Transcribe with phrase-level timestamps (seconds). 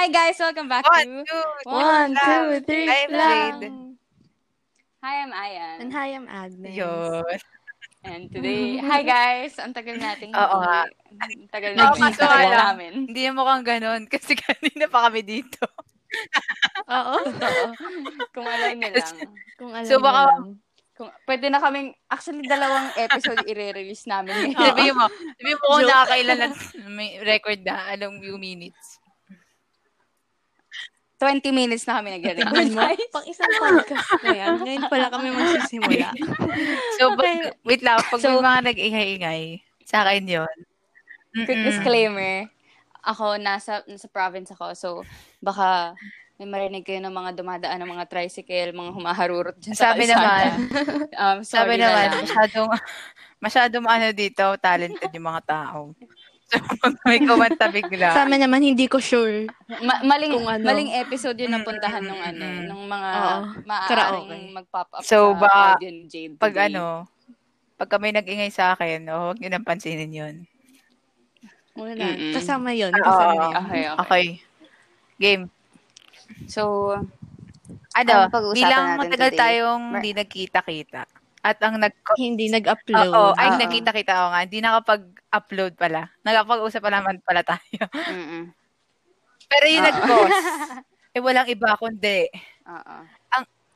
[0.00, 3.12] Hi guys, welcome back One, to two, One, two, three, I'm.
[3.12, 3.68] Jade.
[5.04, 5.76] Hi, I'm Ayan.
[5.76, 6.72] And hi, I'm Agnes.
[6.72, 7.20] Yun.
[8.00, 9.60] And today, hi guys!
[9.60, 10.88] Ang tagal nating Oo nga.
[11.20, 12.80] Ang tagal Oo, tagal lang.
[12.80, 12.92] namin.
[13.12, 15.68] Hindi mo mukhang ganun kasi kanina pa kami dito.
[16.88, 17.20] Oo.
[17.28, 17.64] Totoo.
[18.32, 19.16] Kung alam niyo lang.
[19.60, 20.64] Kung alam So, so, baka- lang.
[20.96, 24.56] Kung, pwede na kaming, actually, dalawang episode i-release namin.
[24.56, 26.48] Sabihin mo, sabihin mo kung nakakailan na
[26.88, 28.99] may record na, anong few minutes.
[31.20, 32.48] 20 minutes na kami nag-record.
[32.72, 32.80] mo,
[33.12, 34.52] pang isang podcast na yan.
[34.58, 36.08] Ngayon pala kami magsisimula.
[36.96, 37.16] So, Okay.
[37.16, 39.40] pag, wait lang, pag So- may mga nag-ingay-ingay,
[39.82, 40.56] sa akin yun.
[41.38, 41.68] Quick Mm-mm.
[41.70, 42.48] disclaimer,
[43.00, 44.88] ako, nasa, nasa province ako, so
[45.38, 45.92] baka
[46.36, 50.16] may marinig kayo ng mga dumadaan ng mga tricycle, mga humaharurot dyan sa Sabi kalsada.
[50.16, 50.48] naman,
[51.20, 52.20] Um, sorry sabi na naman, lang.
[52.22, 52.68] masyadong,
[53.38, 55.92] masyadong ano dito, talented yung mga tao.
[56.50, 59.46] Pag may kumanta bigla, Sa amin naman, hindi ko sure.
[59.80, 60.64] Ma- maling, Kung ano.
[60.64, 64.36] maling episode yun na Mm, puntahan mm, nung ano, nung mga Oo, maaaring karaoke.
[64.52, 66.66] mag-pop up So, sa baka audio ni Jade pag today.
[66.68, 67.06] ano,
[67.76, 70.34] pag may nag-ingay sa akin, oh, huwag nyo nang pansinin yun.
[71.72, 72.02] Wala.
[72.04, 72.34] Mm-mm.
[72.34, 72.90] Kasama yun.
[72.90, 73.00] Oo.
[73.00, 73.52] Kasama yun.
[73.56, 74.00] Okay, okay.
[74.00, 74.24] Okay.
[75.16, 75.42] Game.
[76.46, 76.94] So,
[77.90, 79.40] Ano, Anong pag-uusapan bilang natin matagal today?
[79.40, 81.02] tayong Mer- hindi nagkita-kita.
[81.40, 83.08] At ang nag Hindi nag-upload.
[83.08, 83.58] Oo, ay Oo.
[83.58, 84.40] nagkita-kita ako nga.
[84.44, 84.58] Hindi
[85.30, 86.10] nakapag-upload pala.
[86.26, 87.82] Nakapag-usap pa naman pala tayo.
[87.94, 88.44] mm
[89.50, 89.88] Pero yung Oo.
[89.90, 90.40] nag-post,
[91.10, 92.22] eh walang iba kundi,
[92.70, 92.96] Oo.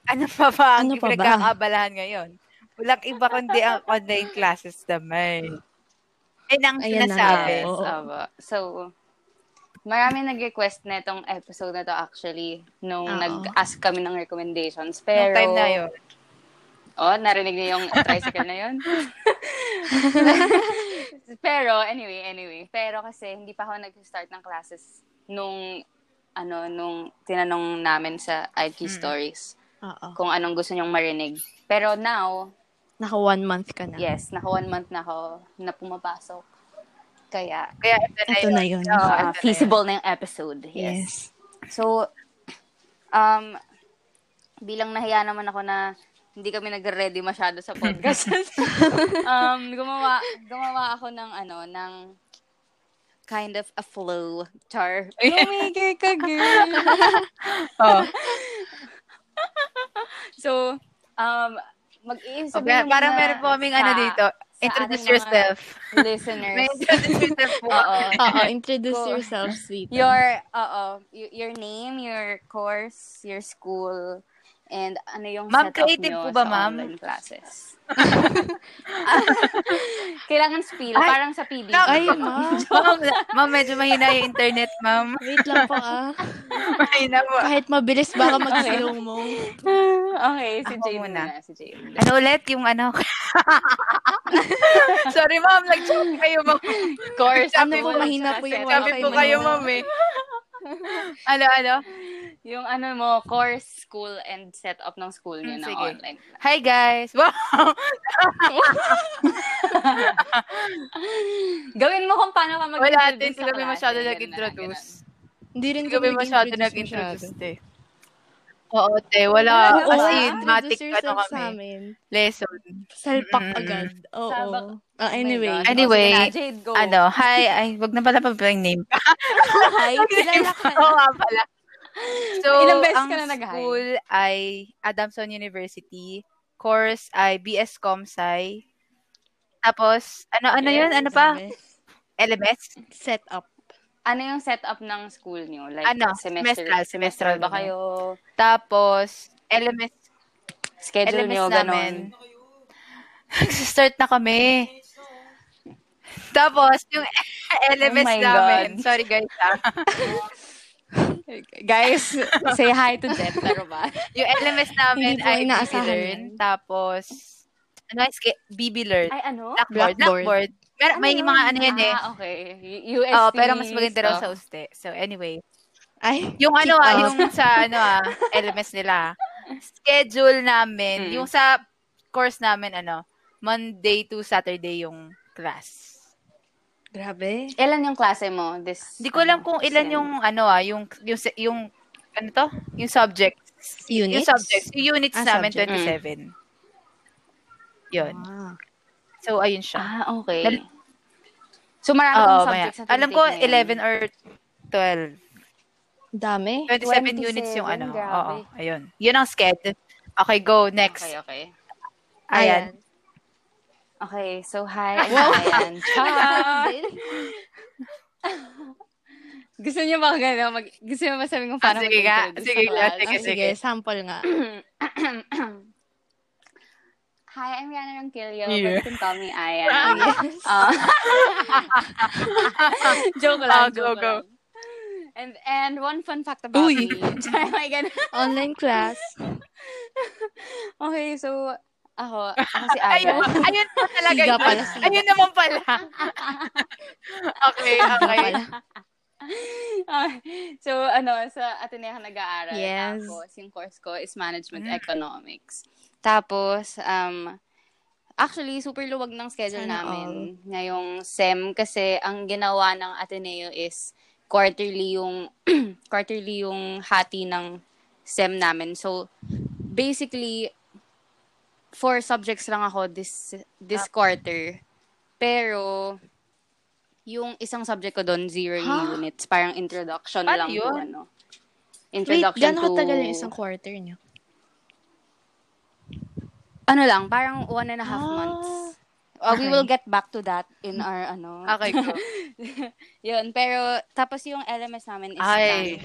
[0.06, 1.11] ano pa ba ang Ano pa ba?
[1.11, 2.30] pinagkakabalahan ngayon?
[2.78, 5.58] Walang iba kundi ang online classes naman.
[6.46, 7.42] Eh, nang Ayan na sinasabi.
[7.42, 7.58] nga.
[7.66, 8.20] Yes, aba.
[8.39, 8.56] So,
[9.83, 13.18] marami nag-request na itong episode na to actually nung Oo.
[13.18, 15.02] nag-ask kami ng recommendations.
[15.02, 15.91] Nung Pero, time na yun.
[16.94, 18.74] Oh, narinig niyo yung tricycle na yun?
[21.41, 22.69] pero, anyway, anyway.
[22.69, 25.80] Pero kasi, hindi pa ako nag-start ng classes nung,
[26.33, 28.92] ano, nung tinanong namin sa IQ Mm.
[28.92, 29.42] Stories
[29.80, 30.08] Oo.
[30.13, 31.39] kung anong gusto niyong marinig.
[31.64, 32.52] Pero now,
[32.95, 33.96] Naka one month ka na.
[33.96, 35.17] yes, naka one month na ako
[35.57, 36.45] na pumapasok.
[37.27, 38.55] Kaya, Kaya ito na Ito yun.
[38.55, 38.83] na yun.
[38.83, 39.34] Ito na yun.
[39.36, 40.61] feasible na yung episode.
[40.70, 40.70] Yes.
[40.70, 41.13] Yes.
[41.68, 42.07] So,
[43.11, 43.58] um,
[44.57, 45.98] bilang nahiya naman ako na
[46.34, 48.27] hindi kami nag-ready masyado sa podcast.
[49.33, 50.18] um, gumawa,
[50.50, 51.92] gumawa ako ng ano, ng
[53.24, 54.45] kind of a flow.
[54.68, 55.08] Char.
[55.22, 56.70] Tumigil ka, girl.
[57.77, 58.06] Oh.
[60.39, 60.50] so,
[61.18, 61.52] um,
[62.06, 64.24] mag-iisip Okay, parang meron po kaming ano dito.
[64.62, 65.58] Introduce yourself.
[65.92, 66.56] listeners.
[66.56, 67.68] May introduce yourself po.
[67.68, 67.98] Oo.
[68.16, 69.92] Oo, introduce yourself, sweet.
[69.92, 74.24] Your, oo, your name, your course, your school,
[74.70, 76.73] and ano yung Ma'am, setup creative nyo po ba, sa ma'am?
[76.73, 77.48] online classes.
[80.25, 81.69] Kailangan spiel, Ay, parang sa PBB.
[81.70, 82.57] Ay, ma'am,
[83.36, 85.13] ma'am, medyo mahina yung internet, ma'am.
[85.20, 86.17] Wait lang po ah.
[86.80, 87.45] mahina po.
[87.45, 89.20] Kahit mabilis, baka mag-slow mo.
[90.17, 91.23] okay, si Ako Jade muna.
[91.29, 91.42] muna.
[91.45, 91.77] Si Jade.
[92.01, 92.86] Ano ulit yung ano?
[95.13, 95.63] Sorry, ma'am.
[95.69, 96.61] Nag-joke kayo, ma'am.
[97.20, 97.52] Course.
[97.52, 99.83] Ano sabi po, mahina po yung Sabi wifi po kayo, ma'am, eh.
[101.33, 101.75] Ano, ano?
[102.52, 105.86] Yung ano mo, course, school, and setup ng school nyo Hmm, na sige.
[105.97, 106.19] online.
[106.41, 107.11] Hi, guys.
[107.17, 107.73] Wow!
[111.75, 113.33] Gawin mo kung paano ka mag-introduce Wala din.
[113.33, 113.73] sa Hindi kami klase.
[113.73, 114.85] masyado nag-introduce.
[115.55, 117.52] Hindi rin kami masyado nag-introduce te.
[118.75, 119.23] Oo, te.
[119.25, 119.55] Wala.
[119.81, 120.36] Oo, Kasi, ah.
[120.42, 121.46] matic, Introduce ano kami.
[122.11, 122.57] Lesson.
[122.91, 123.58] Salpak Mm-mm.
[123.58, 123.89] agad.
[124.13, 124.31] Oo.
[124.31, 124.83] Sabak.
[124.94, 125.50] Ah, Oh my anyway.
[125.50, 125.66] God.
[125.66, 126.72] Anyway, Oh, Jade, go.
[126.72, 127.42] Ano, hi.
[127.46, 128.82] Ay, wag na pala pa yung name.
[129.82, 130.78] Hi, kilala ka na.
[130.78, 131.43] Oo pala.
[132.43, 133.50] So, Ilang beses ang ka na nag-hi?
[133.50, 134.37] school ay
[134.82, 136.22] Adamson University.
[136.54, 138.66] Course ay BS Comsci.
[139.60, 140.90] Tapos, ano, ano yun?
[140.90, 141.38] Ano pa?
[142.14, 142.78] LMS?
[142.90, 143.50] Setup.
[144.04, 145.66] Ano yung setup ng school nyo?
[145.70, 148.14] Like, Ano, semester, semestral, semestral ba kayo?
[148.37, 149.90] Tapos, LMS,
[150.78, 151.64] Schedule LMS nyo, namin.
[151.64, 151.96] ganon.
[153.50, 154.69] Start na kami.
[156.34, 157.06] Tapos, yung
[157.70, 158.66] LMS Oh namin.
[158.75, 158.82] God.
[158.82, 159.31] Sorry guys.
[159.40, 159.56] ah.
[161.64, 162.14] Guys,
[162.54, 163.34] say hi to Jet.
[163.34, 163.88] Pero ba?
[164.19, 166.20] yung LMS namin ay BB inaasahan Learn.
[166.36, 167.04] Tapos,
[167.90, 169.10] ano, ske- BB Learn.
[169.10, 169.56] Ay, ano?
[169.56, 169.96] Blackboard.
[169.96, 170.22] Blackboard.
[170.22, 170.50] Blackboard.
[170.75, 171.26] Pero may yun?
[171.26, 171.94] mga ano yan eh.
[171.94, 172.36] Ah, okay.
[172.84, 174.70] UST Oo, pero mas maganda raw sa uste.
[174.70, 175.40] So, anyway.
[175.98, 179.16] Ay, Yung ano ah, yung sa ano ah, LMS nila.
[179.58, 181.12] Schedule namin, Mm.
[181.16, 181.58] yung sa
[182.10, 183.02] course namin ano,
[183.40, 185.83] Monday to Saturday yung class.
[186.94, 187.50] Grabe.
[187.58, 188.55] Ilan yung klase mo?
[188.62, 191.67] This, Hindi ko alam kung ilan yung ano ah, yung yung se- yung
[192.14, 192.46] ano to?
[192.79, 193.43] Yung subjects.
[193.91, 194.29] Yung Units?
[194.29, 195.75] subjects, yung units Ah, namin subject.
[195.75, 196.31] 27.
[197.91, 198.14] Yun.
[198.23, 198.55] Ah.
[199.20, 199.81] So ayun siya.
[199.81, 200.43] Ah, okay.
[200.44, 200.69] Nal-
[201.81, 202.64] so, marami Oo, kong maya.
[202.70, 203.76] subjects na Alam ko tinitake ngayon.
[203.76, 203.94] 11 or
[204.70, 205.19] 12.
[206.14, 206.55] Dami.
[206.70, 207.87] 27, units yung 27, ano.
[207.91, 208.14] grabe.
[208.14, 208.82] Oo, ayun.
[208.96, 209.75] Yun ang sked.
[210.14, 210.70] Okay, go.
[210.70, 211.02] Next.
[211.02, 211.43] Okay, okay.
[212.31, 212.79] Ayan.
[214.04, 215.00] Okay, so hi,
[215.64, 215.80] I'm.
[215.80, 216.68] Ciao!
[219.64, 220.50] Gusto niyo ba gano'n?
[220.52, 222.74] Mag, gusto niyo ba sabihin kung Ah, paano sige mag-introduce Sige sa nga.
[222.74, 222.92] class?
[223.00, 224.20] Sige, Ah, sige, sample nga.
[227.34, 228.50] Hi, I'm Rihanna Ronquillo, Yeah.
[228.50, 229.70] but you can call me Ayan.
[230.44, 230.70] Uh,
[233.22, 234.12] joke lang, Ah, go, joke go.
[234.20, 234.26] lang.
[235.14, 236.90] And and one fun fact about Uy.
[236.90, 236.98] me.
[237.22, 237.86] Sorry, my.
[238.12, 238.98] Online class.
[240.82, 241.54] Okay, so
[241.94, 243.44] ako, ako si Ayun, Ayan.
[243.46, 244.23] ayun po talaga.
[244.23, 244.85] Siga pala, siga.
[244.91, 245.61] Ayun naman pala.
[247.55, 248.32] okay, okay.
[250.61, 252.58] So, ano, sa Ateneo nag-aaral.
[252.58, 253.06] Yes.
[253.06, 254.75] Tapos, yung course ko is Management Mm.
[254.75, 255.64] Economics.
[256.02, 257.38] Tapos, um,
[258.19, 263.94] actually, super luwag ng schedule Sana namin ngayong SEM kasi ang ginawa ng Ateneo is
[264.29, 265.31] quarterly yung
[265.93, 267.62] quarterly yung hati ng
[268.05, 268.76] SEM namin.
[268.76, 269.08] So,
[269.56, 270.52] basically,
[271.74, 274.62] four subjects lang ako this this quarter.
[275.18, 275.98] Pero,
[277.04, 278.96] yung isang subject ko doon, zero Huh?
[278.96, 279.26] units.
[279.26, 280.74] Parang introduction Paano lang to, yun?
[280.88, 281.00] ano.
[281.04, 282.66] Wait, Introduction gano'n to...
[282.72, 283.96] katagal yung isang quarter niyo?
[286.64, 288.48] Ano lang, parang one and a half Ah, months.
[289.20, 289.48] Uh, We okay.
[289.48, 291.44] will get back to that in our, ano.
[291.46, 291.70] Okay,
[293.08, 295.78] yun, pero, tapos yung LMS namin is Ay.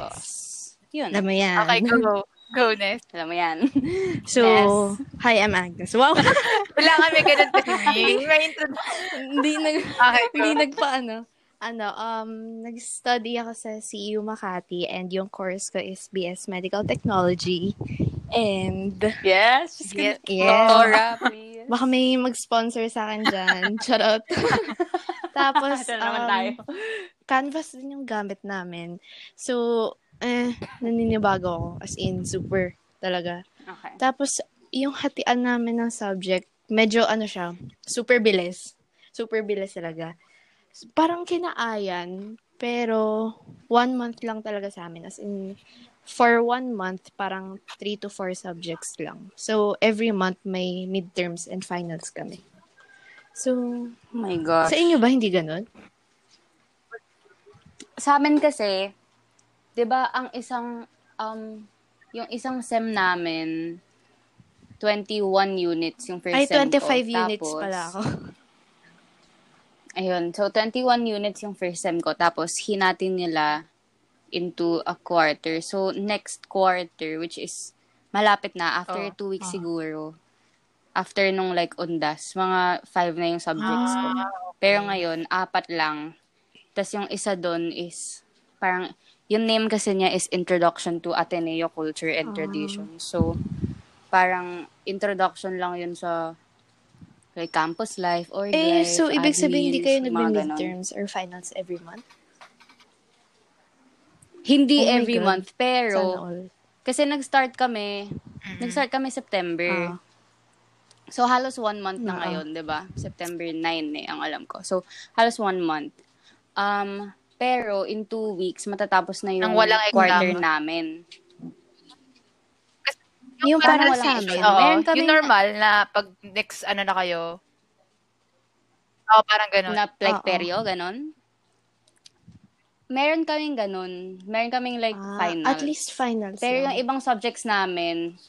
[0.89, 1.13] Yun.
[1.13, 1.56] Alam mo yan.
[1.62, 2.25] Okay, go.
[2.50, 3.06] Go, Ness.
[3.13, 3.57] Alam mo yan.
[4.30, 4.69] So, Yes.
[5.22, 5.94] hi, I'm Agnes.
[5.94, 6.13] Wow.
[6.78, 8.25] Wala kami ganun kasi.
[8.25, 8.78] May intro-
[9.18, 11.16] hindi nag, Okay, hindi nagpaano.
[11.60, 12.31] Ano, um,
[12.63, 17.75] nag-study ako sa CU Makati and yung course ko is BS Medical Technology.
[18.31, 19.75] And, yes.
[19.78, 20.18] Just Yes.
[20.24, 20.46] yes.
[20.48, 21.66] Laura, please.
[21.68, 23.78] Baka may mag-sponsor sa akin dyan.
[25.31, 26.50] Tapos, Ito na naman um, tayo.
[27.25, 28.98] canvas din yung gamit namin.
[29.36, 31.69] So, eh, naninibago ako.
[31.83, 33.44] As in, super talaga.
[33.63, 33.94] Okay.
[33.95, 38.75] Tapos, yung hatian namin ng subject, medyo ano siya, super bilis.
[39.10, 40.13] Super bilis talaga.
[40.94, 43.33] Parang kinaayan, pero
[43.71, 45.10] one month lang talaga sa amin.
[45.10, 45.57] As in,
[46.06, 49.33] for one month, parang three to four subjects lang.
[49.33, 52.44] So, every month may midterms and finals kami.
[53.33, 53.56] So,
[54.12, 54.74] Oh my gosh.
[54.74, 55.65] sa inyo ba hindi ganun?
[58.00, 58.95] sa amin kasi,
[59.80, 60.84] 'di ba, ang isang
[61.16, 61.64] um
[62.12, 63.80] yung isang SEM namin
[64.84, 67.16] 21 units yung first Ay, SEM 25 ko.
[67.24, 68.00] units Tapos, pala ako.
[69.96, 73.64] Ayun, so 21 units yung first SEM ko tapos hinatin nila
[74.36, 75.64] into a quarter.
[75.64, 77.72] So next quarter which is
[78.12, 79.56] malapit na after Oh, two weeks oh.
[79.56, 80.02] siguro.
[80.92, 84.08] After nung like undas, mga five na yung subjects ko.
[84.12, 84.28] Ah,
[84.60, 86.18] Pero ngayon, apat lang.
[86.75, 88.25] Tapos yung isa doon is,
[88.60, 88.92] parang,
[89.30, 92.36] yung name kasi niya is Introduction to Ateneo Culture and Ah.
[92.36, 92.98] Tradition.
[92.98, 93.38] So,
[94.10, 96.34] parang introduction lang yun sa
[97.38, 101.78] like campus life or Eh, life, so ibig sabihin hindi kayo nagbe-midterms or finals every
[101.80, 102.04] month?
[104.42, 105.26] Hindi Oh every God.
[105.30, 106.25] month, pero
[106.82, 108.10] kasi nag-start kami,
[108.58, 109.94] nag-start kami September.
[109.94, 110.02] Ah.
[111.10, 112.22] So, halos one month na Oo.
[112.22, 112.86] ngayon, di ba?
[112.98, 114.62] September 9 eh, ang alam ko.
[114.66, 115.94] So, halos one month.
[116.53, 119.96] Um, pero, in two weeks, matatapos na yung walang exam.
[119.96, 121.08] quarter namin.
[123.41, 124.43] Yung parang parang walang sa exam.
[124.43, 127.39] Oo, Meron kaming- yung normal na pag next ano na kayo.
[129.10, 129.74] Oo, parang ganun.
[129.74, 130.27] Na like Oo.
[130.27, 131.15] peryo, ganon.
[132.89, 133.93] Meron kaming ganon.
[134.27, 135.48] Meron kaming like Ah, final.
[135.48, 136.38] At least finals.
[136.38, 136.81] Pero yung lang.
[136.84, 138.19] ibang subjects namin,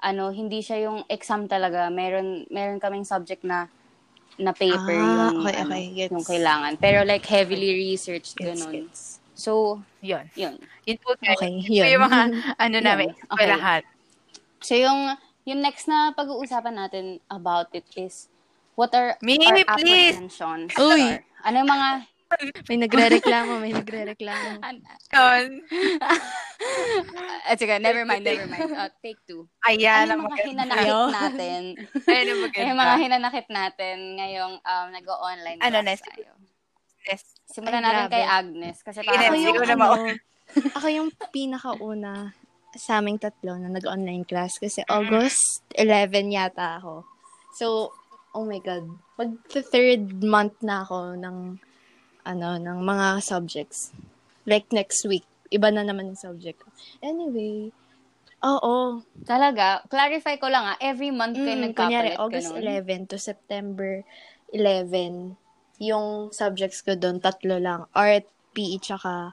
[0.00, 1.86] ano, hindi siya yung exam talaga.
[1.86, 3.70] Meron meron kaming subject na
[4.40, 6.12] na paper Ah, yung okay, ano, okay, gets.
[6.12, 6.72] yung kailangan.
[6.76, 8.72] Pero like heavily researched Gets, ganon.
[8.74, 9.00] gets.
[9.32, 10.28] So, Yun.
[10.34, 10.56] yun.
[10.84, 11.12] Yun po.
[11.14, 11.86] Okay, Yun yun.
[11.92, 12.20] yung mga
[12.64, 13.08] ano namin.
[13.30, 13.48] Okay.
[13.48, 13.82] lahat.
[14.60, 18.28] So yung yung next na pag-uusapan natin about it is
[18.76, 20.12] what are Me, our please.
[20.16, 20.72] apprehensions?
[20.76, 21.16] Uy.
[21.16, 21.88] or Ano yung mga
[22.70, 24.62] May nagre-reklamo, may nagre-reklamo.
[25.10, 25.46] Yun.
[27.42, 28.70] Ah, sige, never mind, never mind.
[28.70, 29.48] Uh, take two.
[29.66, 31.00] Ayan ano ang yung mga hinanakit Ayo.
[31.10, 31.62] natin?
[32.06, 32.68] Ayan Ano maganda.
[32.68, 36.00] yung mga hinanakit natin ngayong um, nag-online Ano, class Nes?
[36.04, 36.30] tayo?
[37.02, 37.22] Yes.
[37.48, 38.14] Simulan Ay, natin grabe.
[38.14, 38.76] kay Agnes.
[38.84, 39.86] Kasi parang Ako yung, ano,
[40.76, 42.14] ako yung pinakauna
[42.70, 47.02] sa aming tatlo na nag-online class kasi August 11 yata ako.
[47.56, 47.90] So,
[48.30, 48.86] oh my God.
[49.18, 51.58] Mag third month na ako ng
[52.30, 53.90] ano, ng mga subjects.
[54.46, 55.26] Like next week.
[55.50, 56.62] Iba na naman yung subject.
[57.02, 57.74] Anyway,
[58.40, 59.02] oo.
[59.26, 62.22] talaga, clarify ko lang ah, every month kayo Mm, kunyari, nagkapalit.
[62.22, 63.06] August ganun?
[63.06, 64.06] 11 to September
[64.54, 65.34] 11,
[65.80, 67.86] yung subjects ko doon, tatlo lang.
[67.94, 69.32] Art, PE, tsaka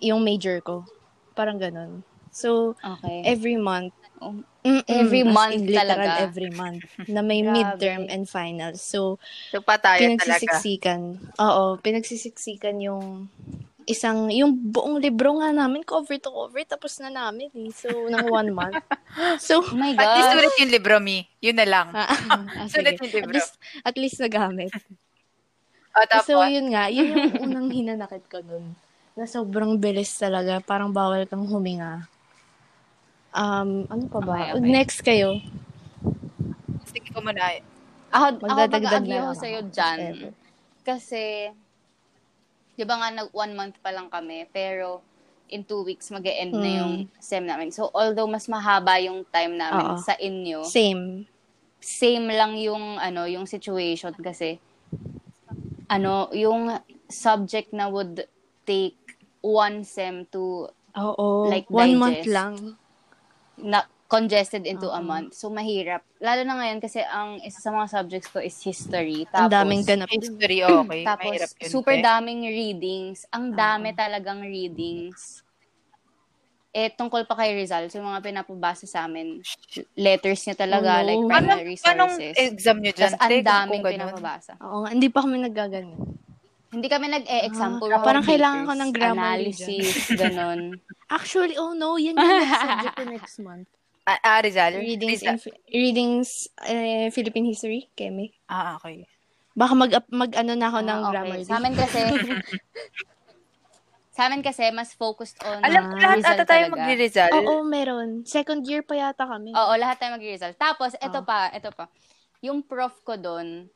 [0.00, 0.86] yung major ko.
[1.34, 2.02] parang ganun.
[2.30, 3.26] So, Okay.
[3.26, 6.28] every month, Oh, mm-mm, Every month in, talaga.
[6.28, 8.84] every month, na may midterm and finals.
[8.84, 9.16] So,
[9.48, 10.60] So, patayan talaga.
[10.60, 11.00] pinagsisiksikan.
[11.40, 13.32] Oo, pinagsisiksikan yung
[13.88, 17.72] isang, yung buong libro nga namin, cover to cover, tapos na namin eh.
[17.72, 18.80] So, ng one month.
[19.42, 20.38] So, oh my At least God.
[20.38, 21.26] ulit yung libro, Mi.
[21.42, 21.88] Yun na lang.
[21.98, 22.06] ah,
[22.60, 23.02] ah, Sulit sige.
[23.02, 23.26] yung libro.
[23.26, 24.70] At least, at least nagamit.
[25.96, 28.78] O, tapos, So, yun nga, yun yung unang hinanakit ko nun.
[29.18, 30.62] Na sobrang bilis talaga.
[30.62, 32.06] Parang bawal kang huminga.
[33.30, 34.34] Um, ano pa ba?
[34.34, 34.70] Okay, okay.
[34.70, 35.38] Next kayo.
[36.90, 37.62] sige ko muna.
[38.10, 39.98] Ako, ako Magdadagdag mag-agree na ako sa'yo ako, dyan.
[40.02, 40.30] whatever.
[40.82, 41.22] Kasi,
[42.74, 44.98] di ba nga, nag one month pa lang kami, pero
[45.46, 46.78] in two weeks, mag end na Hmm.
[46.80, 47.70] yung SEM namin.
[47.70, 49.98] So, although mas mahaba yung time namin Oo.
[49.98, 51.26] sa inyo, Same.
[51.78, 54.58] same lang yung, ano, yung situation kasi,
[55.86, 56.70] ano, yung
[57.06, 58.26] subject na would
[58.66, 58.98] take
[59.42, 60.66] one SEM to
[60.98, 61.46] Oo.
[61.46, 62.02] Like, one digest.
[62.02, 62.54] month lang.
[63.62, 65.06] Na congested into a Oo.
[65.06, 65.38] month.
[65.38, 66.02] So, mahirap.
[66.18, 69.22] Lalo na ngayon kasi ang isa sa mga subjects ko is history.
[69.30, 70.08] Ang Tapos, daming ganap.
[70.10, 71.06] History, okay.
[71.06, 71.70] Tapos, Mahirap yun.
[71.70, 72.02] super te.
[72.02, 73.22] daming readings.
[73.30, 75.46] Ang dami talagang readings.
[76.70, 79.42] Eh, tungkol pa kay Rizal, so yung mga pinapabasa sa amin,
[79.98, 81.06] letters niya talaga, Oh, no.
[81.10, 82.34] like Paano, primary paanong sources.
[82.38, 83.10] exam nyo dyan?
[83.10, 84.52] Tapos, ang daming pinapabasa.
[84.62, 85.98] Oo hindi pa kami naggaganyan.
[86.70, 90.60] Hindi kami nag-e-exam, Ah, parang papers, kailangan ko ng Grammarly Analysis, ganun.
[91.10, 93.68] Actually, oh no, yan yung next subject ko next month.
[94.06, 94.78] Ah, ah, Rizal?
[94.78, 95.34] Readings, Rizal.
[95.34, 96.28] in, readings
[96.62, 98.30] eh, Philippine history, Kemi.
[98.46, 99.06] Ah, okay.
[99.50, 101.38] Baka mag, mag ano na ako ng Ah, grammar.
[101.42, 102.00] Sa amin kasi,
[104.14, 107.30] sa amin kasi, mas focused on Alam ko ah, lahat Rizal ata tayo magre-Rizal.
[107.34, 108.08] Oo, meron.
[108.22, 109.50] Second year pa yata kami.
[109.50, 110.54] Oo, lahat tayo mag-result.
[110.54, 111.26] Tapos, ito Oh.
[111.26, 111.90] pa, ito pa.
[112.40, 113.66] Yung prof ko doon,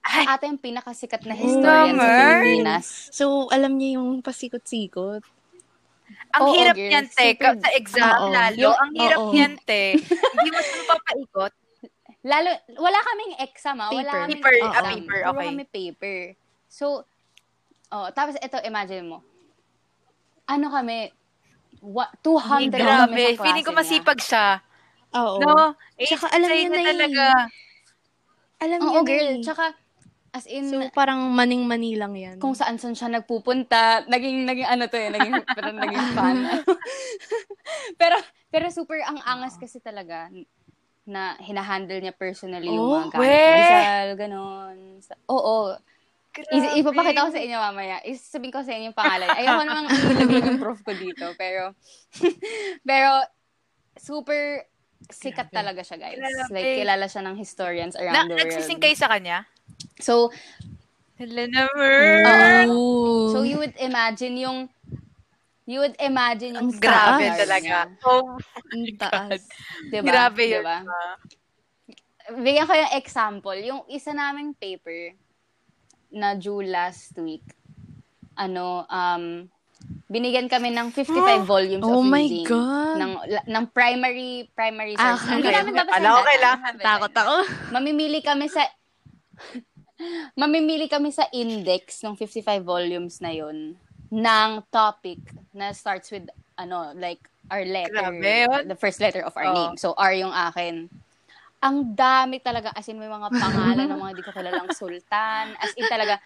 [0.00, 0.24] Ay.
[0.24, 2.40] ata yung pinakasikat na historian sa Naman.
[2.40, 2.86] Pilipinas.
[3.10, 5.20] So, alam niyo yung pasikot-sikot.
[6.30, 7.26] Ang Oo, hirap niyan, te.
[7.34, 8.28] Super- Sa exam, Oo.
[8.30, 8.56] lalo.
[8.58, 9.32] Yung- ang hirap oo.
[9.32, 9.82] niyan, te.
[10.34, 11.52] Hindi mo siya mapapaikot.
[12.20, 13.90] Lalo, wala kaming exam, ah.
[13.90, 14.72] Wala kaming Paper, exam.
[14.74, 15.46] ah, paper, okay.
[15.46, 16.18] kami paper.
[16.66, 16.84] So,
[17.88, 19.18] oh, tapos ito, imagine mo.
[20.44, 21.12] Ano kami,
[21.82, 22.80] wa, 200 kami Grabe.
[22.80, 23.78] sa klase Feeling ko niya.
[23.78, 24.46] masipag siya.
[25.10, 25.36] Oo.
[25.38, 25.52] No?
[25.94, 27.24] Eh, Tsaka alam niya na na talaga.
[28.58, 29.28] Alam Oo, niyo na girl.
[29.30, 29.40] eh.
[29.40, 29.64] Tsaka,
[30.30, 32.36] as in, So, parang maning-mani lang yan.
[32.36, 34.04] kung saan-saan siya nagpupunta.
[34.06, 36.36] Naging, naging ano to eh, naging, pero naging fan.
[38.00, 38.16] pero,
[38.48, 40.28] pero super ang angas kasi talaga
[41.04, 44.76] na hinahandle niya personally yung Oh, mga gamit Rizal, ganon.
[45.26, 45.72] Oo.
[46.28, 46.52] Grabe.
[46.52, 47.96] I- ipapakita ko sa inyo mamaya.
[48.04, 49.28] Isasabihin ko sa inyo yung pangalan.
[49.32, 51.32] Ayoko namang ilaglag yung prof ko dito.
[51.34, 51.72] Pero,
[52.84, 53.10] pero,
[53.96, 54.68] super
[55.08, 56.20] sikat talaga siya, guys.
[56.20, 56.52] Grabe.
[56.52, 58.40] Like, kilala siya ng historians Na, around the world.
[58.44, 59.48] nagsising kayo sa kanya?
[59.98, 60.30] So,
[61.18, 62.70] Hello naman.
[62.70, 63.34] Oo.
[63.34, 64.58] So, you would imagine yung,
[65.64, 67.38] you would imagine yung Ang Grabe taas.
[67.42, 67.74] talaga.
[68.06, 68.38] Oh,
[68.70, 69.42] Ang taas.
[69.90, 70.06] Diba?
[70.06, 70.62] grabe yun.
[70.62, 70.86] Diba?
[70.86, 71.18] ah.
[72.30, 73.58] Bigyan ko yung example.
[73.58, 75.10] Yung isa naming paper
[76.08, 77.42] na due last week,
[78.32, 79.42] ano, um,
[80.06, 81.02] binigyan kami ng 55
[81.50, 82.46] volumes Oh of my reading.
[82.46, 82.94] God.
[82.94, 85.34] Ng, ng primary, primary Ah, source.
[85.34, 85.56] Hindi okay.
[85.58, 86.72] namin babasahin Alam ko kailangan.
[86.78, 87.34] Takot ako.
[87.74, 88.62] Mamimili kami sa
[90.40, 93.74] mamimili kami sa index ng 55 volumes na yon
[94.08, 95.20] ng topic
[95.52, 96.26] na starts with
[96.56, 97.92] ano like our letter.
[97.92, 99.54] Grabe, the first letter of our Oh.
[99.54, 99.74] name.
[99.76, 100.88] So R yung akin.
[101.58, 105.74] Ang dami talaga as in may mga pangalan ng mga di ko kilalang sultan as
[105.74, 106.22] in talaga.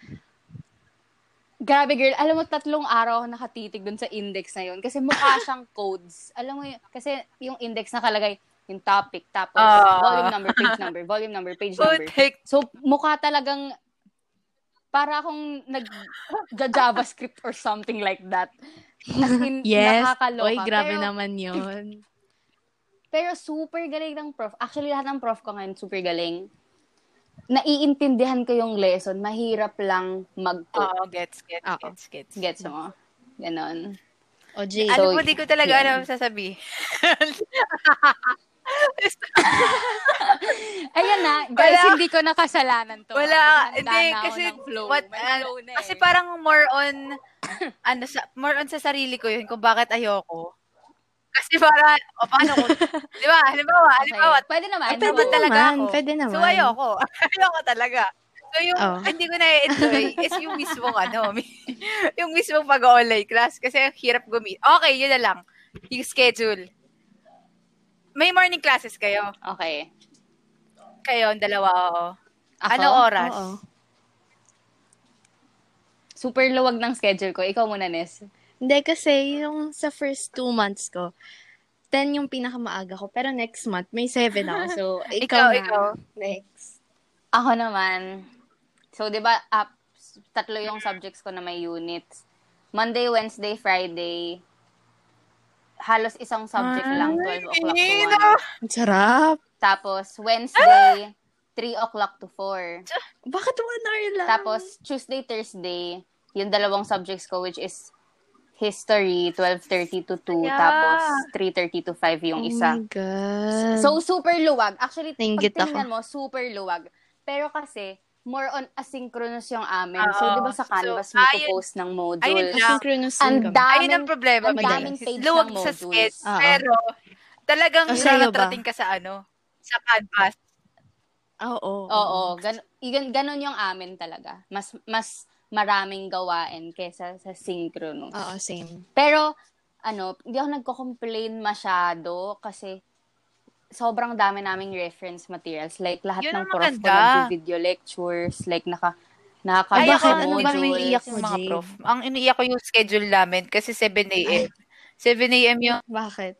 [1.63, 4.83] Grabe girl, alam mo tatlong araw ako nakatitig dun sa index na yun.
[4.83, 6.29] Kasi mukha siyang codes.
[6.35, 9.99] Alam mo yun, kasi yung index nakalagay yung topic, tapos Ah.
[9.99, 12.07] volume number, page number, volume number, page number.
[12.07, 12.39] Putik.
[12.43, 13.75] So, mukha talagang
[14.87, 18.53] para akong nag-JavaScript or something like that.
[19.03, 20.05] As in, Yes.
[20.05, 20.47] nakakaloka.
[20.47, 21.55] Oy, grabe pero, naman yun.
[23.13, 24.57] Pero super galing ng prof.
[24.57, 26.49] Actually, lahat ng prof ko ngayon super galing.
[27.45, 29.21] Naiintindihan ko yung lesson.
[29.21, 30.81] Mahirap lang mag-code.
[30.97, 31.77] Oo, gets, gets, Oo.
[31.77, 32.33] gets, gets.
[32.33, 32.89] Gets mo?
[33.37, 33.93] Ganon.
[34.57, 34.89] O, Jay.
[34.89, 35.81] Ano So, po, di ko talaga yun.
[35.81, 36.57] alam sasabihin.
[40.97, 41.35] Ayan na.
[41.49, 41.89] Guys, Wala.
[41.95, 43.13] hindi ko nakasalanan to.
[43.17, 44.87] Wala, hindi, kasi, flow.
[44.89, 45.99] what, flow na kasi eh.
[45.99, 47.17] parang more on,
[47.83, 50.53] ano, sa, more on sa sarili ko yun, kung bakit ayoko.
[51.33, 52.69] Kasi para, o paano kung,
[53.21, 53.99] di ba, halimbawa, Okay.
[54.13, 54.87] halimbawa, Pwede naman.
[54.93, 55.31] Ah, pwede Go.
[55.33, 55.89] talaga naman, ako.
[55.89, 56.33] pwede naman.
[56.33, 56.89] So, ayoko.
[57.33, 58.03] ayoko talaga.
[58.53, 59.01] So, yung Oh.
[59.01, 61.33] hindi ko na-enjoy is yung mismong, ano,
[62.21, 63.57] yung mismong pag-online class.
[63.57, 64.61] Kasi hirap gumit.
[64.61, 65.37] Okay, yun na lang.
[65.89, 66.69] Yung schedule.
[68.13, 69.33] May morning classes kayo.
[69.57, 69.89] Okay.
[71.03, 72.05] Kayo, ang dalawa, oo.
[72.61, 72.71] Ako?
[72.77, 73.33] Anong oras?
[73.33, 73.55] Oo.
[76.13, 77.43] Super luwag ng schedule ko.
[77.43, 78.23] Ikaw muna, Nes.
[78.61, 81.11] Hindi, kasi yung sa first two months ko,
[81.91, 83.11] 10 yung pinakamaaga ko.
[83.11, 84.63] Pero next month, may 7 ako.
[84.73, 85.59] So, ikaw, Ikaw, na.
[85.59, 85.83] ikaw.
[86.15, 86.79] Next.
[87.33, 88.29] Ako naman,
[88.93, 89.73] so 'di ba up
[90.37, 92.29] tatlo yung subjects ko na may units.
[92.69, 94.37] Monday, Wednesday, Friday.
[95.83, 98.63] Halos isang subject lang, 12 o'clock to 1.
[98.63, 99.37] Ang sarap.
[99.59, 101.11] Tapos Wednesday,
[101.59, 102.87] 3 o'clock to 4.
[103.27, 104.27] Bakit one hour lang?
[104.31, 105.99] Tapos Tuesday, Thursday,
[106.31, 107.91] yung dalawang subjects ko which is
[108.55, 110.55] history 12:30 to 2 Yeah.
[110.55, 111.01] tapos
[111.35, 112.79] 3:30 to 5 yung oh isa.
[112.79, 113.75] my God.
[113.83, 114.79] So super luwag.
[114.79, 116.87] Actually, Nainggit pag tingnan mo, super luwag.
[117.27, 119.99] Pero kasi more on asynchronous yung amin.
[120.13, 120.33] So, Oo.
[120.33, 122.49] 'di ba sa Canvas So, mo ayun- post ng ayun module.
[122.53, 122.69] lang.
[122.73, 124.45] Synchronous Ang daming Ayun ang problema.
[124.49, 125.77] ang daming page Luwag ng sa modules.
[125.77, 126.17] sketch.
[126.25, 126.39] Oo.
[126.39, 126.71] Pero,
[127.43, 128.31] talagang O, sa'yo ba?
[128.31, 129.27] naratrating ka sa ano,
[129.59, 130.35] sa canvas.
[131.43, 131.73] Oo.
[131.85, 134.47] Oo, gan- gan- ganun yung amin talaga.
[134.47, 138.09] Mas mas maraming gawain kesa sa synchronous.
[138.09, 138.87] Oo, same.
[138.91, 139.35] Pero,
[139.79, 142.79] ano, hindi ako nagko-complain masyado kasi
[143.73, 145.81] sobrang dami naming reference materials.
[145.81, 148.45] Like, lahat Yun ng prof ko nag-video lectures.
[148.47, 148.95] Like, naka,
[149.43, 150.13] Ay, nakaka bakit?
[150.23, 151.67] Ano ba may iyak mo, Yung mga prof.
[151.83, 154.47] Ang iniiyak ko yung schedule namin kasi 7 a.m.
[154.95, 155.57] 7 a.m.
[155.59, 156.33] yung Bakit?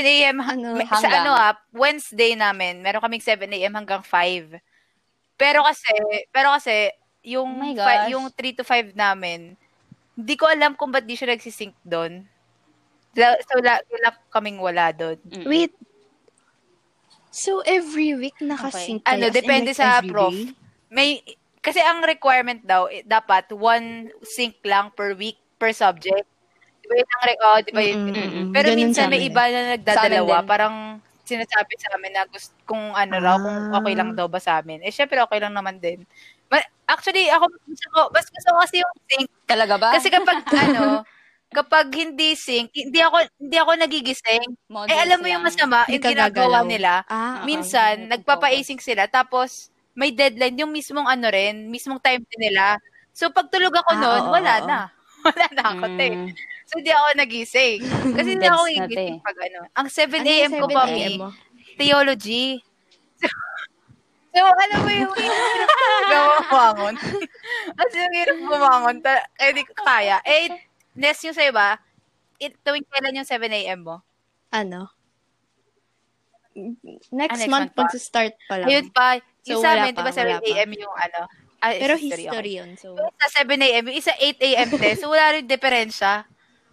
[0.00, 0.36] 7 a.m.
[0.42, 1.22] Ano, may- sa hanggang?
[1.22, 3.76] ano ah, Wednesday namin, meron kaming 7 a.m.
[3.76, 4.58] hanggang 5.
[5.38, 5.92] Pero kasi,
[6.34, 6.90] pero kasi,
[7.22, 9.54] yung, Oh fi- yung 3 to 5 namin,
[10.16, 12.24] hindi ko alam kung ba't di siya nagsisync doon.
[13.14, 15.18] So, so la, wala kaming wala doon.
[15.46, 15.74] Wait.
[17.30, 19.14] So, every week nakasync kayo?
[19.16, 20.34] Ano, As in, depende like, sa prof.
[20.34, 20.50] day?
[20.90, 21.22] May,
[21.62, 26.26] kasi ang requirement daw, eh, dapat one sync lang per week, per subject.
[26.82, 28.00] Di ba yun ang, re- oh, di ba yun?
[28.50, 32.90] Pero Ganun minsan sa may iba na nagdadalawa, parang sinasabi sa amin na gusto, kung
[32.90, 33.78] ano raw, kung Ah.
[33.78, 34.82] okay lang daw ba sa amin.
[34.82, 36.02] Eh, syempre okay lang naman din.
[36.90, 39.30] Actually, ako, gusto ko, mas gusto ko kasi yung sync.
[39.46, 39.94] Talaga ba?
[39.94, 41.06] Kasi kapag, ano,
[41.50, 44.44] kapag hindi sync, hindi ako, hindi ako nagigising.
[44.66, 48.10] Modules Eh, alam mo yung masama, yung ka ginagawa nila, Ah, minsan, okay.
[48.16, 52.78] nagpapa-async sila, tapos, may deadline, yung mismong ano rin, mismong time din nila.
[53.12, 54.66] So, pag tulog ako Ah, noon, oo, wala oo.
[54.66, 54.78] na.
[55.26, 56.08] Wala na ako, te.
[56.08, 56.28] Mm.
[56.64, 57.80] So, hindi ako nagising.
[58.16, 59.20] Kasi hindi ako na, gigising te.
[59.20, 59.58] pag ano.
[59.76, 60.52] Ang 7 Ano yung a.m.
[60.56, 60.82] ko 7 pa,
[61.20, 61.28] mo?
[61.76, 62.46] theology.
[63.20, 63.26] So,
[64.32, 65.70] so alam mo yung hirap
[66.48, 66.94] bumangon.
[67.78, 70.22] Kasi yung hirap bumangon, ta- eh, di ko kaya.
[70.24, 70.48] Eh,
[71.00, 71.80] next yung sa'yo ba,
[72.36, 73.80] it, tuwing kailan yung 7 a.m.
[73.82, 73.96] mo?
[74.50, 74.92] Ano?
[76.52, 77.86] Next, next month, month pa.
[77.86, 78.68] pag-start pa lang.
[78.68, 80.46] Ayun pa, yung So, sa wala amin, di pa, ba 7 wala pa.
[80.50, 80.70] a.m.
[80.76, 81.20] yung ano?
[81.60, 82.58] Ah, Pero history, history, okay.
[82.58, 82.70] yun.
[82.74, 84.68] So, Yung isa 7 a.m., yung isa 8 a.m.
[84.74, 84.90] te.
[84.96, 86.24] So, wala rin diferensya.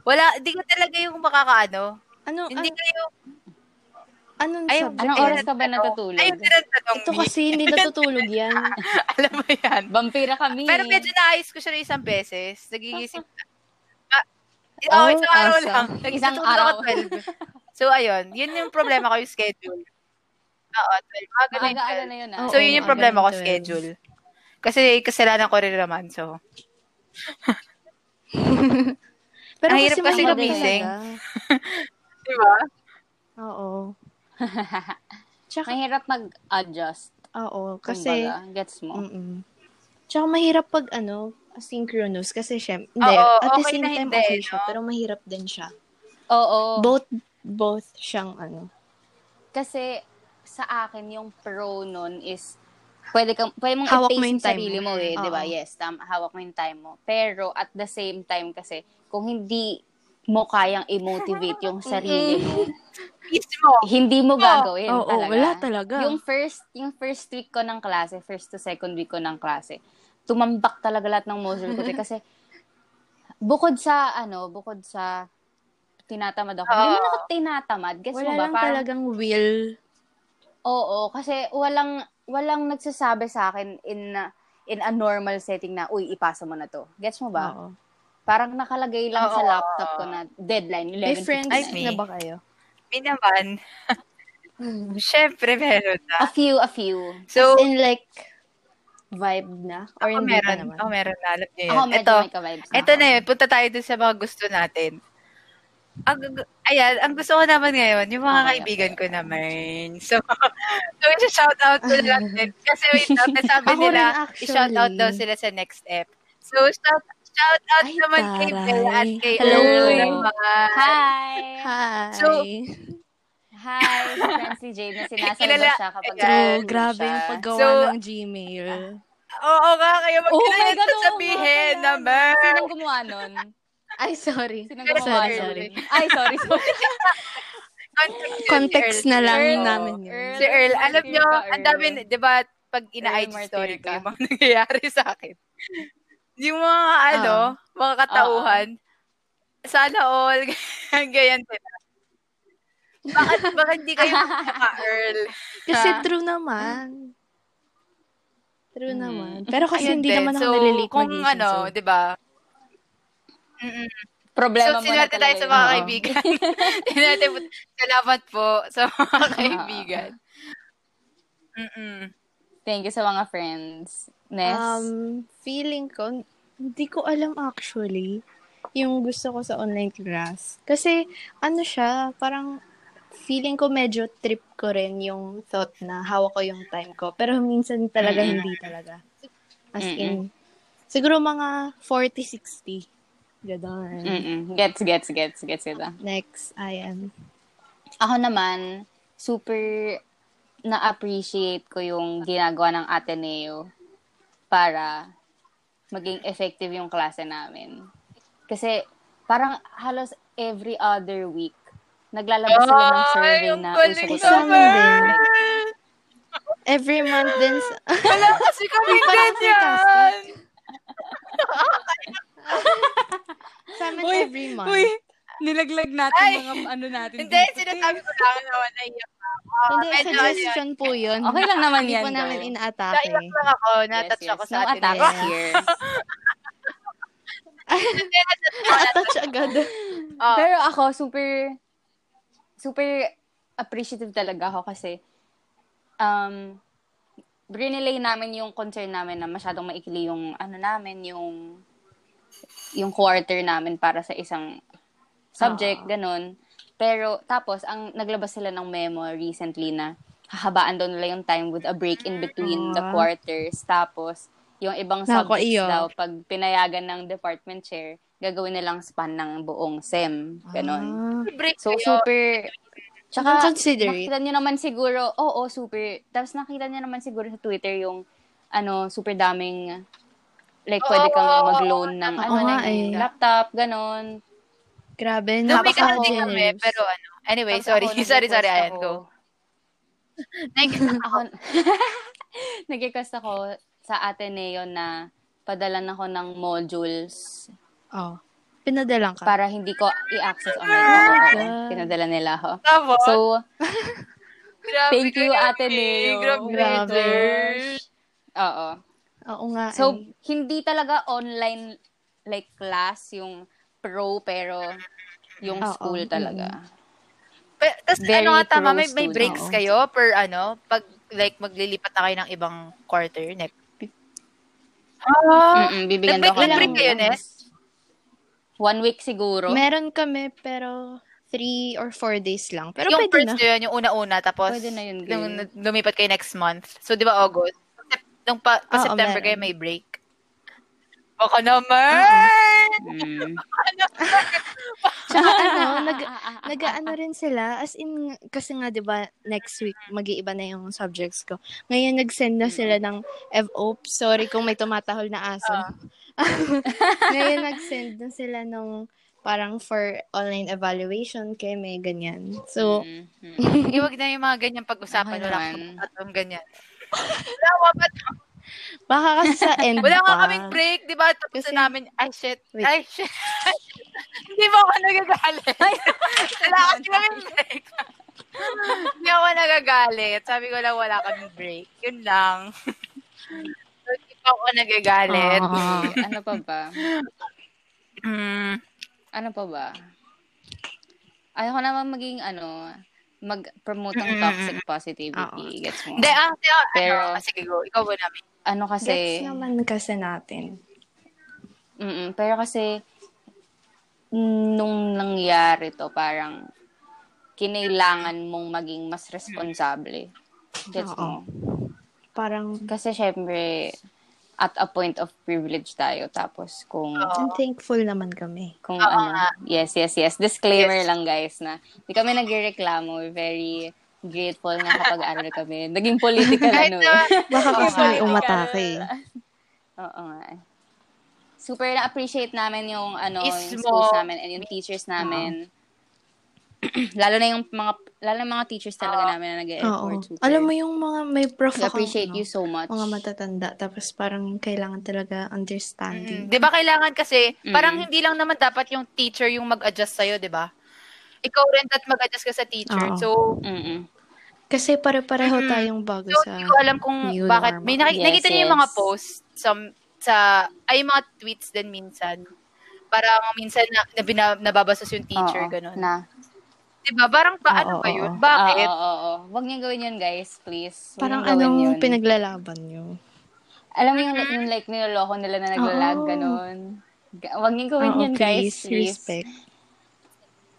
[0.01, 1.83] Wala, di ka talaga yung makakaano.
[2.23, 3.03] ano, Hindi an- kayo,
[4.37, 5.01] anong ay, subject?
[5.03, 5.73] Anong oras ka ba tanong.
[5.75, 6.19] natutulog?
[6.19, 8.53] Ang tanong, Ito kasi hindi natutulog yan.
[9.19, 9.81] Alam mo yan.
[9.89, 10.63] Vampira kami.
[10.63, 12.55] Pero medyo naayos ko siya ng isang beses.
[12.67, 13.23] Nagigising.
[14.85, 15.65] Ah, Oh, oh, isang araw asa.
[15.65, 15.85] lang.
[15.89, 16.65] Isang Nagising araw.
[16.67, 17.09] ako 12.
[17.73, 18.25] So, ayun.
[18.33, 19.81] Yun yung problema ko yung schedule.
[20.67, 21.25] Oo, 12.
[21.27, 22.39] Mga ganun Maaga-aga yung na yun ah.
[22.39, 23.45] Oo, So, yun yung problema ko, yung 12.
[23.45, 23.87] schedule.
[24.59, 26.37] Kasi kasalanan ko rin naman, so.
[29.57, 30.81] Pero Ang hirap kasi gumising.
[32.27, 32.55] Di ba?
[33.41, 33.97] Oo.
[35.49, 37.09] Tsaka, Mahirap mag-adjust.
[37.33, 37.81] oo.
[37.81, 39.01] Kasi, Kumbaga, gets mo?
[39.01, 39.41] mm
[40.07, 42.29] Tsaka mahirap pag ano, asynchronous.
[42.31, 43.15] Kasi syempre, hindi.
[43.17, 44.57] Oo, at the okay same na time, hindi, okay siya.
[44.57, 44.65] no?
[44.69, 45.67] Pero mahirap din siya.
[46.29, 46.59] Oo.
[46.79, 47.07] Both,
[47.41, 48.69] both siyang ano.
[49.51, 49.99] Kasi
[50.45, 52.55] sa akin, yung pro nun is,
[53.11, 54.95] pwede, kang, pwede mong Hawak mo i-pace yung sarili mo.
[54.95, 55.41] mo eh, di ba?
[55.43, 56.91] Yes, tam, hawak mo yung time mo.
[57.03, 59.81] Pero at the same time kasi, kung hindi
[60.27, 62.67] mo kayang i-motivate yung sarili mo,
[63.27, 63.71] Mismo.
[63.83, 65.31] hindi mo gagawin Oo, talaga.
[65.31, 65.95] wala talaga.
[66.07, 69.83] Yung first, yung first week ko ng klase, first to second week ko ng klase,
[70.27, 71.81] tumambak talaga lahat ng module ko.
[72.03, 72.19] kasi,
[73.39, 75.25] bukod sa, ano, bukod sa
[76.07, 76.67] tinatamad ako.
[76.71, 77.95] Hindi naman ako tinatamad.
[78.03, 78.37] Guess Wala mo ba?
[78.37, 79.51] lang Parang, talagang will.
[80.67, 84.11] Oo, kasi walang walang nagsasabi sa akin in
[84.67, 86.83] in a normal setting na, uy, ipasa mo na to.
[86.99, 87.55] Gets mo ba?
[87.55, 87.71] Oo.
[88.27, 89.47] Parang nakalagay lang sa Oo.
[89.47, 91.23] laptop ko na deadline, May 11.59.
[91.23, 91.83] friends Ay, me.
[91.87, 92.35] na ba kayo?
[92.91, 93.45] May naman.
[95.07, 96.17] Siyempre, meron na.
[96.23, 96.99] A few, a few.
[97.31, 98.03] So, As in like,
[99.07, 99.87] vibe na?
[100.03, 100.57] Or ako hindi pa meron.
[100.59, 100.75] naman?
[100.75, 101.29] Ako meron na.
[101.35, 101.71] Alam niyo yan.
[101.71, 103.21] Ako medyo Ito, may ka-vibes na ito na yun.
[103.23, 104.91] Punta tayo dun sa mga gusto natin.
[106.05, 106.19] Ang,
[106.69, 109.97] ayan, ang gusto ko naman ngayon, yung mga Okay, kaibigan ko naman.
[109.97, 110.21] So,
[111.01, 112.53] so i-shout out ko na natin.
[112.61, 116.05] Kasi wait lang, sabi nila, i-shout out daw sila sa next ep.
[116.37, 118.65] So, shout, shout out Ay, naman kay taray.
[118.69, 119.59] Bella at kay Hello.
[119.89, 120.33] Naman.
[120.77, 121.39] Hi!
[121.65, 122.13] Hi!
[122.13, 122.27] So,
[123.57, 124.13] Hi!
[124.13, 126.15] Francie Jade na sinasalba Kilala- siya kapag.
[126.15, 127.09] True, grabe siya.
[127.09, 128.67] yung paggawa So, ng Gmail.
[129.37, 131.41] Oo nga, kaya Oh my magkailangan God, sasabihin
[131.75, 131.85] pala.
[131.87, 132.33] naman.
[132.39, 133.31] Sinong gumawa nun?
[133.97, 134.61] Ay, sorry.
[134.63, 135.41] Sino Pero gumawa sorry, nun?
[135.43, 135.65] sorry.
[135.89, 136.71] Ay, sorry, sorry.
[138.47, 139.63] Context na lang Earl.
[139.63, 140.13] namin yun.
[140.13, 140.37] Earl.
[140.37, 142.33] Si Earl, alam nyo, ang dami, di ba,
[142.67, 143.93] pag ina-IG story ko, ka.
[143.95, 145.33] yung mga nangyayari sa akin.
[146.37, 147.35] Yung mga, ano,
[147.73, 148.67] mga katauhan,
[149.65, 150.41] sana all,
[151.09, 151.71] ganyan sila.
[153.07, 155.19] Bakit, bakit hindi kayo magkaka, Earl?
[155.63, 156.01] Kasi Ha?
[156.03, 156.85] true naman.
[158.77, 159.01] True Mm.
[159.01, 159.37] naman.
[159.49, 160.17] Pero kasi Ayun hindi din.
[160.21, 161.33] naman ako so, nalilate kung mag-isip.
[161.33, 162.01] ano, so, di ba?
[163.57, 163.89] Mm-mm.
[164.37, 165.71] Problema so, mo na sinwerte tayo talaga sa mga yun.
[165.73, 166.23] kaibigan.
[167.33, 167.37] Po.
[167.73, 170.09] Salamat po sa mga kaibigan.
[171.57, 171.99] Mm-mm.
[172.61, 174.13] Thank you sa mga friends.
[174.29, 174.61] Ness?
[174.61, 176.21] Um, feeling ko,
[176.61, 178.21] hindi ko alam actually
[178.77, 180.61] yung gusto ko sa online class.
[180.69, 181.09] Kasi,
[181.41, 182.61] ano siya, parang
[183.27, 187.11] feeling ko medyo trip ko rin yung thought na hawak ko yung time ko.
[187.11, 188.39] Pero minsan talaga Mm-mm.
[188.39, 189.03] hindi talaga.
[189.75, 189.99] As Mm-mm.
[189.99, 190.13] in,
[190.87, 192.87] siguro mga 40-60.
[193.43, 193.99] Ganon.
[193.99, 194.39] Mm-mm.
[194.55, 195.91] Gets, gets, gets, gets kita.
[195.99, 197.11] Next, ayan.
[197.99, 198.87] Ako naman,
[199.19, 199.59] super
[200.63, 203.67] na-appreciate ko yung ginagawa ng Ateneo
[204.47, 205.11] para
[205.91, 207.83] maging effective yung klase namin.
[208.47, 208.83] Kasi
[209.27, 211.56] parang halos every other week,
[212.09, 215.03] naglalabas sila ng survey na uso ko Sa din.
[216.65, 220.13] Every month din, sa- Wala kasi kami ganyan!
[223.77, 224.69] sa amin Uy, every month.
[224.69, 224.85] Uy,
[225.39, 226.33] nilaglag natin Ay!
[226.37, 227.17] mga ano natin.
[227.21, 229.61] Hindi, sinasabi ko lang naman na iyak ako.
[229.69, 231.19] Hindi, suggestion po yun.
[231.21, 232.03] Okay lang naman Hindi yan.
[232.03, 232.95] po namin inaatake.
[233.05, 234.77] Naiyak lang ako, natouch ako sa no atin.
[234.77, 235.15] attack Yes.
[235.23, 235.53] here.
[238.63, 239.51] Na-attach agad.
[240.17, 241.53] Oh, Pero ako, super,
[242.57, 243.05] super
[243.55, 244.97] appreciative talaga ako kasi,
[246.01, 246.57] um,
[247.47, 251.61] rinelay namin yung concern namin na masyadong maikli yung, ano namin, yung,
[252.75, 254.59] yung quarter namin para sa isang
[255.31, 255.95] subject, Ah.
[255.95, 256.35] ganun.
[256.77, 261.63] Pero, tapos, ang naglabas sila ng memo recently na hahabaan daw nila yung time with
[261.63, 262.91] a break in between the Ah.
[262.91, 263.63] quarters.
[263.63, 264.27] Tapos,
[264.59, 265.65] yung ibang Nako, subjects iyo.
[265.65, 270.41] daw, pag pinayagan ng department chair, gagawin nilang span ng buong SEM.
[270.53, 270.85] Ganon.
[271.25, 271.53] Ah.
[271.57, 272.49] So, super...
[273.07, 276.03] Tsaka, nakita nyo naman siguro, oo, super.
[276.11, 278.03] Tapos nakita nyo naman siguro sa Twitter yung,
[278.51, 279.79] ano, super daming,
[280.67, 282.91] like, pwede kang mag-loan ng, ano, ng eh.
[282.99, 284.19] laptop, ganon.
[284.99, 285.45] Grabe.
[285.45, 287.07] Ako- din kami, pero ano.
[287.31, 287.85] Anyway, Tapos sorry.
[287.87, 288.93] ako, sorry, sorry, ayan, ako- go.
[290.57, 291.17] Ako,
[292.69, 295.13] nag-request ako sa Ateneo na
[295.47, 297.47] padalan ako ng modules
[297.97, 298.15] Oh.
[298.61, 299.23] Pinadalang ka.
[299.23, 300.83] para hindi ko i-access online.
[300.83, 301.31] Oo, oo, oo.
[301.33, 301.69] God.
[301.71, 302.51] Pinadala nila ako.
[302.61, 303.13] Tapos, So,
[304.67, 305.79] grabe thank you, kayo, Ateneo.
[305.79, 306.13] eh.
[306.19, 306.51] Grabe.
[306.51, 307.05] Grabe.
[308.35, 308.67] oo.
[309.27, 310.11] Oo nga So, eh.
[310.29, 311.79] hindi talaga online
[312.23, 313.47] like class yung
[313.79, 314.67] pro pero
[315.39, 316.67] yung Oo, school talaga.
[317.57, 319.51] Tapos Very ano nga tama, may, may breaks Oo.
[319.51, 323.25] kayo per ano, pag like maglilipat na kayo ng ibang quarter.
[323.31, 323.55] Next.
[324.99, 327.36] Ah, Mm-mm, bibigyan daw ako nag-break ng kayo, Ness?
[328.57, 329.53] One week siguro.
[329.53, 332.71] Meron kami, pero three or four days lang.
[332.71, 333.39] Pero yung pwede first na.
[333.39, 336.79] yun, yung una-una, tapos Pwede na yun, nung lumipat kayo next month.
[336.79, 337.57] So, di ba August?
[338.27, 339.25] Nung pa, pa Oo, September meron.
[339.25, 339.87] kayo may break.
[341.17, 342.69] Baka naman!
[342.85, 343.33] Mm.
[345.09, 345.99] Tsaka ano, nag,
[346.45, 347.57] nag-ano rin sila.
[347.63, 351.41] As in, kasi nga, di ba, next week, mag-iiba na yung subjects ko.
[351.73, 353.01] Ngayon, nag-send na sila ng
[353.33, 353.87] FOP.
[353.87, 355.49] Sorry kung may tumatahol na aso.
[355.49, 355.73] Ah.
[357.13, 358.89] Ngayon, nag-send na sila nung
[359.21, 362.31] parang for online evaluation kay may ganyan.
[362.47, 363.75] So, Mm, mm.
[363.75, 365.19] Iwag na yung mga ganyan pag-usapan.
[365.19, 366.45] Okay kang atong ganyan.
[366.95, 367.85] Wala, wala,
[368.87, 370.21] baka kasi sa end wala nga pa.
[370.23, 371.11] kaming break, di ba?
[371.11, 372.63] Tapos Kasi- na namin, ay shit, Wait.
[372.63, 373.11] ay shit.
[374.31, 375.57] Hindi ba ako nagagalit?
[376.39, 377.63] wala kasi kaming break.
[378.95, 380.21] Hindi ako nagagalit.
[380.23, 381.67] Sabi ko lang wala kaming break.
[381.83, 382.39] Yun lang.
[384.27, 385.41] Ako nagagalit.
[385.41, 385.83] Ah.
[386.07, 386.61] ano pa ba?
[388.03, 388.53] Mm.
[389.09, 389.65] Ano pa ba?
[391.37, 392.73] Ayoko naman maging ano,
[393.21, 395.65] mag-promote ng toxic positivity.
[395.65, 395.97] Gets mo?
[395.97, 398.21] Hindi, ang pero, Pero- ano, sige go, ikaw ba namin?
[398.47, 400.61] Ano kasi, Gets naman kasi natin.
[401.77, 402.81] mm pero kasi,
[404.13, 406.47] nung nangyari to, parang,
[407.37, 410.09] kinailangan mong maging mas responsable.
[410.73, 411.01] Gets Oo.
[411.01, 411.13] mo?
[412.17, 413.69] Parang, Kasi syempre,
[414.37, 416.05] at a point of privilege tayo.
[416.07, 416.93] Tapos kung.
[416.93, 418.53] I'm thankful naman kami.
[418.61, 420.15] kung Oo ano, yes, yes, yes.
[420.15, 420.87] Disclaimer Yes.
[420.87, 423.01] lang guys na, hindi kami nagreklamo.
[423.01, 425.67] We're very grateful na kapag-aral kami.
[425.67, 427.25] Naging political ano na- eh.
[427.33, 428.67] Baka Oo kasi may umatake.
[429.83, 430.37] Oo nga
[431.37, 435.47] super na-appreciate namin yung ano, Is yung mo- schools namin and yung teachers namin.
[436.97, 439.41] lalo na yung mga lalo na mga teachers talaga namin na Oo.
[439.43, 440.01] nag-effort.
[440.03, 440.21] super.
[440.21, 442.67] Alam mo yung mga may prof We appreciate akong, you so much.
[442.67, 443.49] Mga matatanda.
[443.53, 446.25] Tapos parang kailangan talaga understanding.
[446.25, 447.53] Mm, 'Di ba kailangan kasi Mm.
[447.53, 450.49] parang hindi lang naman dapat yung teacher yung mag-adjust sa'yo, 'di ba?
[451.19, 452.85] Ikaw rin at mag-adjust ka sa teacher.
[452.87, 452.97] Oo.
[452.97, 453.07] So,
[453.41, 453.85] Mm-mm.
[454.47, 455.49] Kasi pare-pareho Mm.
[455.49, 456.31] tayong bago so sa...
[456.31, 457.59] hindi ko alam kung bakit.
[457.59, 457.67] normal.
[457.67, 458.75] May naki- Yes, nakita niyo yung mga yes.
[458.79, 459.49] posts sa,
[459.99, 460.15] sa
[460.65, 462.23] ay mga tweets din minsan.
[462.87, 465.75] Parang minsan na, na bina- nababastos yung teacher, Oo, ganun.
[465.75, 466.07] Na.
[466.87, 467.11] 'Di ba?
[467.11, 468.11] Parang ba, Oo, ano ba oo, yun?
[468.15, 468.21] oo.
[468.23, 468.67] Bakit?
[468.71, 469.13] Oo, oo, oo.
[469.27, 470.39] Huwag niyo gawin yun, guys.
[470.47, 470.95] Please.
[470.95, 471.75] Huwag Parang anong yun.
[471.83, 472.95] pinaglalaban nyo?
[473.75, 476.07] Alam mo yung, yung like niloloko nila na naglalag, Oo.
[476.07, 476.57] ganun.
[477.19, 478.63] Ga- Huwag niyo gawin Oo, yun, guys.
[478.63, 479.27] please, respect.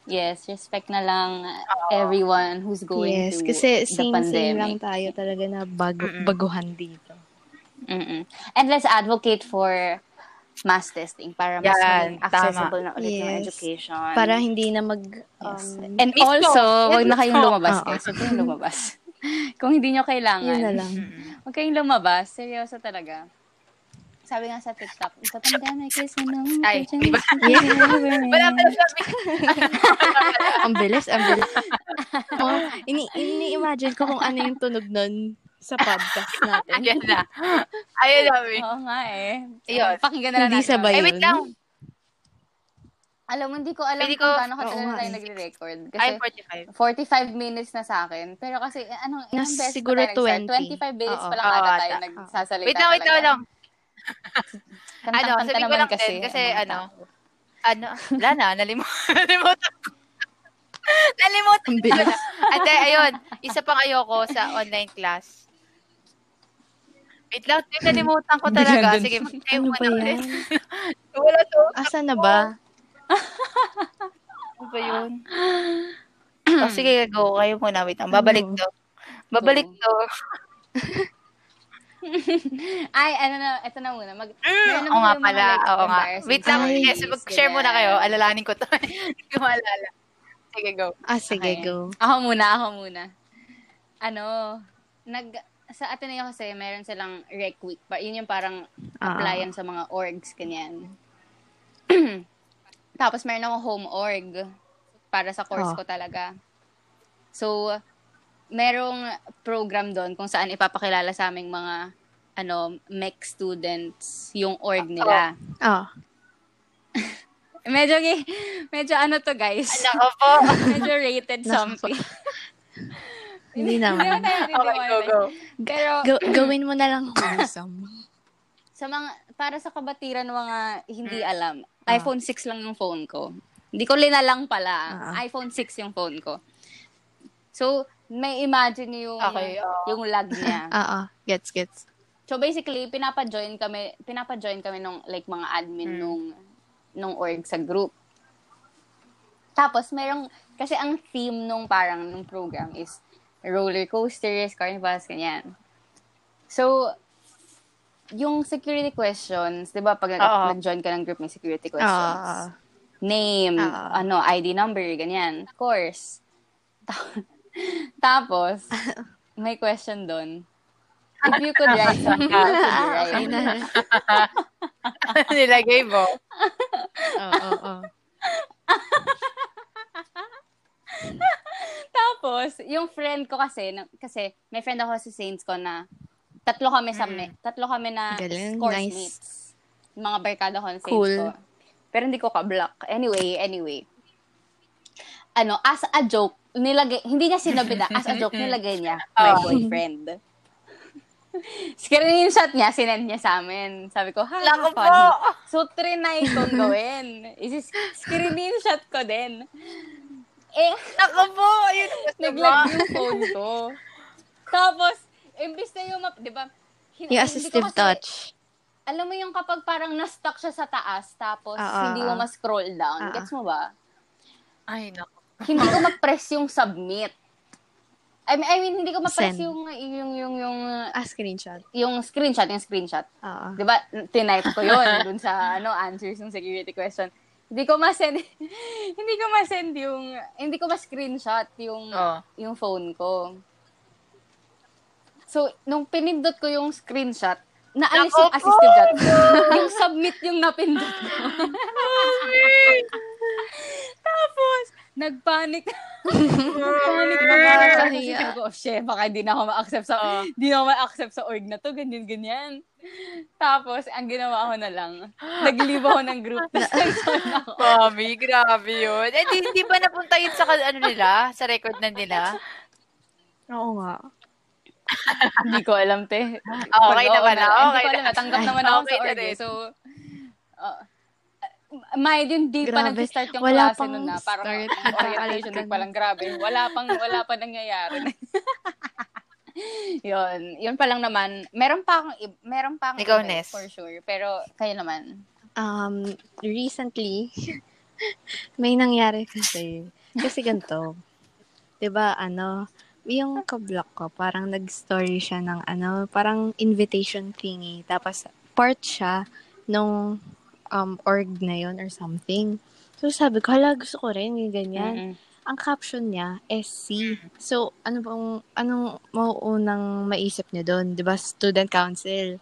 [0.08, 1.44] Yes, respect na lang
[1.88, 4.12] everyone who's going Yes, through kasi the same-same
[4.56, 4.56] pandemic.
[4.60, 7.12] lang tayo talaga na bago, baguhan dito.
[7.88, 8.28] Mm-mm.
[8.56, 10.00] And let's advocate for
[10.62, 13.42] mass testing para mas Yan, maging accessible na ulit yung Yes.
[13.44, 13.98] education.
[14.12, 15.02] Para hindi na mag...
[15.38, 15.76] Yes.
[15.76, 16.26] Um, And Mismo.
[16.26, 17.86] also, wag na kayong lumabas, Oo.
[17.86, 18.02] guys.
[18.02, 18.76] Huwag kayong lumabas.
[19.56, 20.92] Kung hindi nyo kailangan, yun na lang.
[21.42, 22.30] huwag kayong lumabas.
[22.30, 23.26] Seryoso talaga.
[24.22, 27.16] Sabi nga sa TikTok, the pandemic is a no Ay, di ba?
[27.48, 27.64] Yeah.
[28.28, 29.00] Wala pala sabi.
[30.60, 31.52] ang bilis, ang bilis.
[32.36, 36.72] oh, ini, ini-imagine ko kung ano yung tunog nun sa podcast natin.
[36.72, 37.18] Ayan na.
[37.98, 38.38] Ayun na.
[38.62, 39.32] Oo nga eh.
[39.66, 39.94] Ayun.
[39.98, 40.70] Pakinggan na lang Hindi natin.
[40.72, 41.04] sabay Ay, yun.
[41.04, 41.36] wait lang.
[43.28, 45.12] Alam mo, hindi ko alam Hindi kung ko- oo katagal na nga tayo eh.
[45.12, 45.78] nagre-record.
[45.92, 47.28] Ay, Kasi 45.
[47.28, 48.26] 45 minutes na sa akin.
[48.34, 50.48] Pero kasi, eh, ano, ilang Nas- beses siguro pa tayo nag-start?
[50.48, 50.80] 20.
[50.80, 51.28] 25 minutes Oo.
[51.28, 51.76] pa lang Oo, ata ata.
[51.78, 53.12] tayo nagsasalita Wait lang, wait lang, talaga.
[53.12, 53.38] wait lang.
[55.08, 56.08] Ano, sabi ko lang kasi.
[56.10, 57.04] din, kasi ano, tao.
[57.66, 59.88] ano, wala na, nalimut, nalimutan ko.
[61.18, 62.04] nalimutan ko na.
[62.50, 65.47] Ate, ayun, isa pang ayoko sa online class.
[67.28, 68.96] Wait lang, nalimutan ko talaga.
[68.96, 70.20] Sige, mag-tayo Ano na ulit.
[71.14, 71.60] Wala to.
[71.74, 72.56] Asa na ba?
[74.54, 75.10] Ano ba yun?
[76.64, 77.36] oh, sige, go.
[77.36, 77.84] Kayo muna.
[77.84, 78.08] Wait lang.
[78.08, 78.56] Babalik Ano?
[78.56, 78.68] to.
[79.28, 79.92] Babalik to.
[82.94, 84.12] Ay, ano na, ito na muna.
[84.14, 85.44] Mag, Mm, oo nga pala.
[85.52, 86.00] like, Oo nga.
[86.24, 86.60] Wait lang.
[86.64, 86.80] Ay.
[86.80, 87.98] Yes, mag-share muna kayo.
[87.98, 88.64] Alalanin ko to.
[88.80, 89.88] Hindi ko maalala.
[90.54, 90.88] Sige, go.
[91.04, 91.66] Ah, sige, Okay.
[91.66, 91.90] go.
[91.98, 93.02] Ako muna, ako muna.
[93.98, 94.24] Ano,
[95.04, 95.34] nag,
[95.68, 97.80] sa Ateneo kasi, meron silang rec week.
[97.84, 98.64] Pa, yun yung parang
[98.96, 99.14] Ah.
[99.14, 100.88] applyan sa mga orgs, kanyan.
[102.96, 104.28] Tapos meron akong home org
[105.08, 105.76] para sa course Oh.
[105.76, 106.32] ko talaga.
[107.30, 107.70] So,
[108.48, 111.92] merong program doon kung saan ipapakilala sa aming mga
[112.34, 115.34] ano, MEC students yung org nila.
[115.58, 115.90] Ah,
[117.68, 118.24] Medyo, gi-
[118.72, 119.68] medyo ano to guys.
[119.84, 120.30] Nako po.
[120.72, 121.92] medyo rated something.
[123.58, 124.00] hindi Hindi naman.
[124.00, 125.20] naman tayo Okay, go, go.
[125.60, 127.74] Pero, Ga- gawin mo na lang wholesome.
[128.78, 131.96] sa mga, para sa kabatiran mga hindi alam, Ah.
[131.96, 133.34] iPhone 6 lang yung phone ko.
[133.68, 134.76] Hindi ko linalang pala.
[135.12, 135.20] Ah.
[135.20, 136.38] iPhone 6 yung phone ko.
[137.50, 139.82] So, may imagine yung, Okay, oo.
[139.88, 140.70] yung lag niya.
[140.70, 141.04] Ah, ah.
[141.24, 141.78] Gets, gets.
[142.24, 145.98] So basically, pinapa-join kami, pinapa-join kami nung like mga admin Mm.
[145.98, 146.22] nung
[146.92, 147.88] nung org sa group.
[149.52, 153.00] Tapos merong kasi ang theme nung parang nung program is
[153.48, 155.56] roller coasters, carnivals, ganyan.
[156.48, 156.92] So
[158.12, 162.16] yung security questions, 'di ba pag nag- nag-join ka ng group may security questions.
[162.24, 162.56] Ah,
[162.98, 163.88] Name, Oo.
[163.94, 165.46] ano, ID number, ganyan.
[165.46, 166.18] Of course.
[166.82, 167.22] Ta-
[168.04, 168.66] Tapos
[169.38, 170.42] may question doon.
[171.18, 173.30] If you could write something, what would you write?
[175.30, 176.06] Nilagay mo.
[177.18, 177.82] Oo, oo, oo.
[182.28, 184.20] Tapos, yung friend ko kasi, na- kasi
[184.52, 185.88] may friend ako sa Saints ko na
[186.44, 188.92] tatlo kami sa me, tatlo kami na Galing, course nice.
[188.94, 189.28] mates.
[189.96, 191.16] Mga barkada ko sa Saints Cool.
[191.16, 191.26] ko.
[191.88, 192.84] Pero hindi ko ka-block.
[192.84, 193.80] Anyway, anyway.
[195.32, 199.32] Ano, as a joke, nilagay, hindi niya sinabi na, as a joke, nilagay niya, my
[199.32, 199.42] Oh.
[199.42, 200.20] boyfriend.
[201.80, 203.88] Screenshot niya, sinend niya sa amin.
[203.88, 204.76] Sabi ko, ha, Lako po.
[204.76, 205.04] funny.
[205.46, 207.08] So, trinay kong gawin.
[207.40, 209.48] Is screenshot ko din.
[210.50, 211.48] Eh, Nako po.
[211.66, 213.48] Ayun naglag yung phone ko.
[214.44, 214.96] Tapos,
[215.36, 216.48] imbis na yung map, di ba?
[216.96, 218.08] Hin- Yung hindi assistive ko kasi- touch.
[218.84, 222.18] Alam mo yung kapag parang na-stuck siya sa taas, tapos Ah, ah, hindi mo ah.
[222.18, 222.98] ma-scroll down.
[222.98, 223.14] Ah, ah.
[223.14, 223.76] Gets mo ba?
[224.64, 225.12] Ay, nako.
[225.40, 227.12] Hindi ko ma-press yung submit.
[228.24, 229.44] I mean, I mean hindi ko ma-press Send.
[229.44, 230.58] yung, yung, yung, yung,
[230.88, 231.60] Ah, screenshot.
[231.70, 233.04] yung screenshot, yung screenshot.
[233.20, 233.46] Oo.
[233.54, 233.76] Di ba?
[234.08, 237.12] Tinype ko yun dun sa, ano, answers ng security question.
[237.48, 238.20] Hindi ko ma-send,
[238.98, 240.04] hindi ko ma-send yung,
[240.36, 242.16] hindi ko ma-screenshot yung, Oo.
[242.36, 243.40] yung phone ko.
[245.28, 247.40] So, nung pinindot ko yung screenshot,
[247.76, 248.88] naalis Nako yung assistive chat.
[249.56, 251.08] yung submit submit yung napindot ko.
[254.08, 254.64] Tapos,
[254.98, 255.64] nagpanic.
[256.58, 257.54] nagpanic na nga.
[257.86, 258.18] Kasi Kaya.
[258.18, 261.22] sabi ko, oh, shit, baka hindi na ako ma-accept sa, hindi na ako ma-accept sa
[261.30, 262.52] org na to, ganyan, ganyan.
[263.38, 264.92] Tapos, ang ginawa ko na lang,
[265.46, 266.50] nag-leave ako ng group.
[266.54, 267.50] Tapos, nag-join ako.
[267.54, 269.08] Mami, grabe yun.
[269.14, 272.34] Eh, di, di ba napunta yun sa, ano nila, sa record na nila?
[273.54, 274.02] Oo nga.
[275.44, 276.40] Hindi ko alam, te.
[276.72, 278.08] Ah, okay Pag- naman na, Hindi okay ko alam, na.
[278.10, 279.36] natanggap naman ako okay sa na org.
[279.38, 279.48] So,
[280.58, 280.80] uh,
[282.00, 282.96] Mind yun, di pa Grabe.
[282.96, 284.16] nag-start yung Wala klase nun na.
[284.24, 284.96] Parang start.
[285.04, 285.92] orientation week pa lang.
[285.92, 286.24] Grabe.
[286.40, 288.08] Wala pang, wala pa nangyayari.
[290.10, 290.40] yun.
[290.56, 291.44] Yun pa lang naman.
[291.52, 293.52] Meron pa akong, meron pa akong Ikaw, Ness.
[293.52, 294.00] for sure.
[294.08, 295.20] Pero, kayo naman.
[295.60, 297.28] Um, recently,
[298.60, 299.84] may nangyari kasi.
[300.16, 300.96] Kasi ganito.
[301.78, 302.66] 'Di ba ano,
[303.08, 307.86] yung kablock ko, parang nag-story siya ng ano, parang invitation thingy.
[307.88, 309.24] Tapos, part siya
[309.64, 310.20] nung
[310.70, 312.58] um, org na yon or something.
[312.98, 314.94] So, sabi ko, hala, gusto ko rin, yung ganyan.
[314.94, 315.12] Mm-mm.
[315.48, 317.16] Ang caption niya, SC.
[317.40, 320.92] So, ano bang, anong mauunang maisip niyo doon?
[320.92, 322.36] 'Di ba Student Council.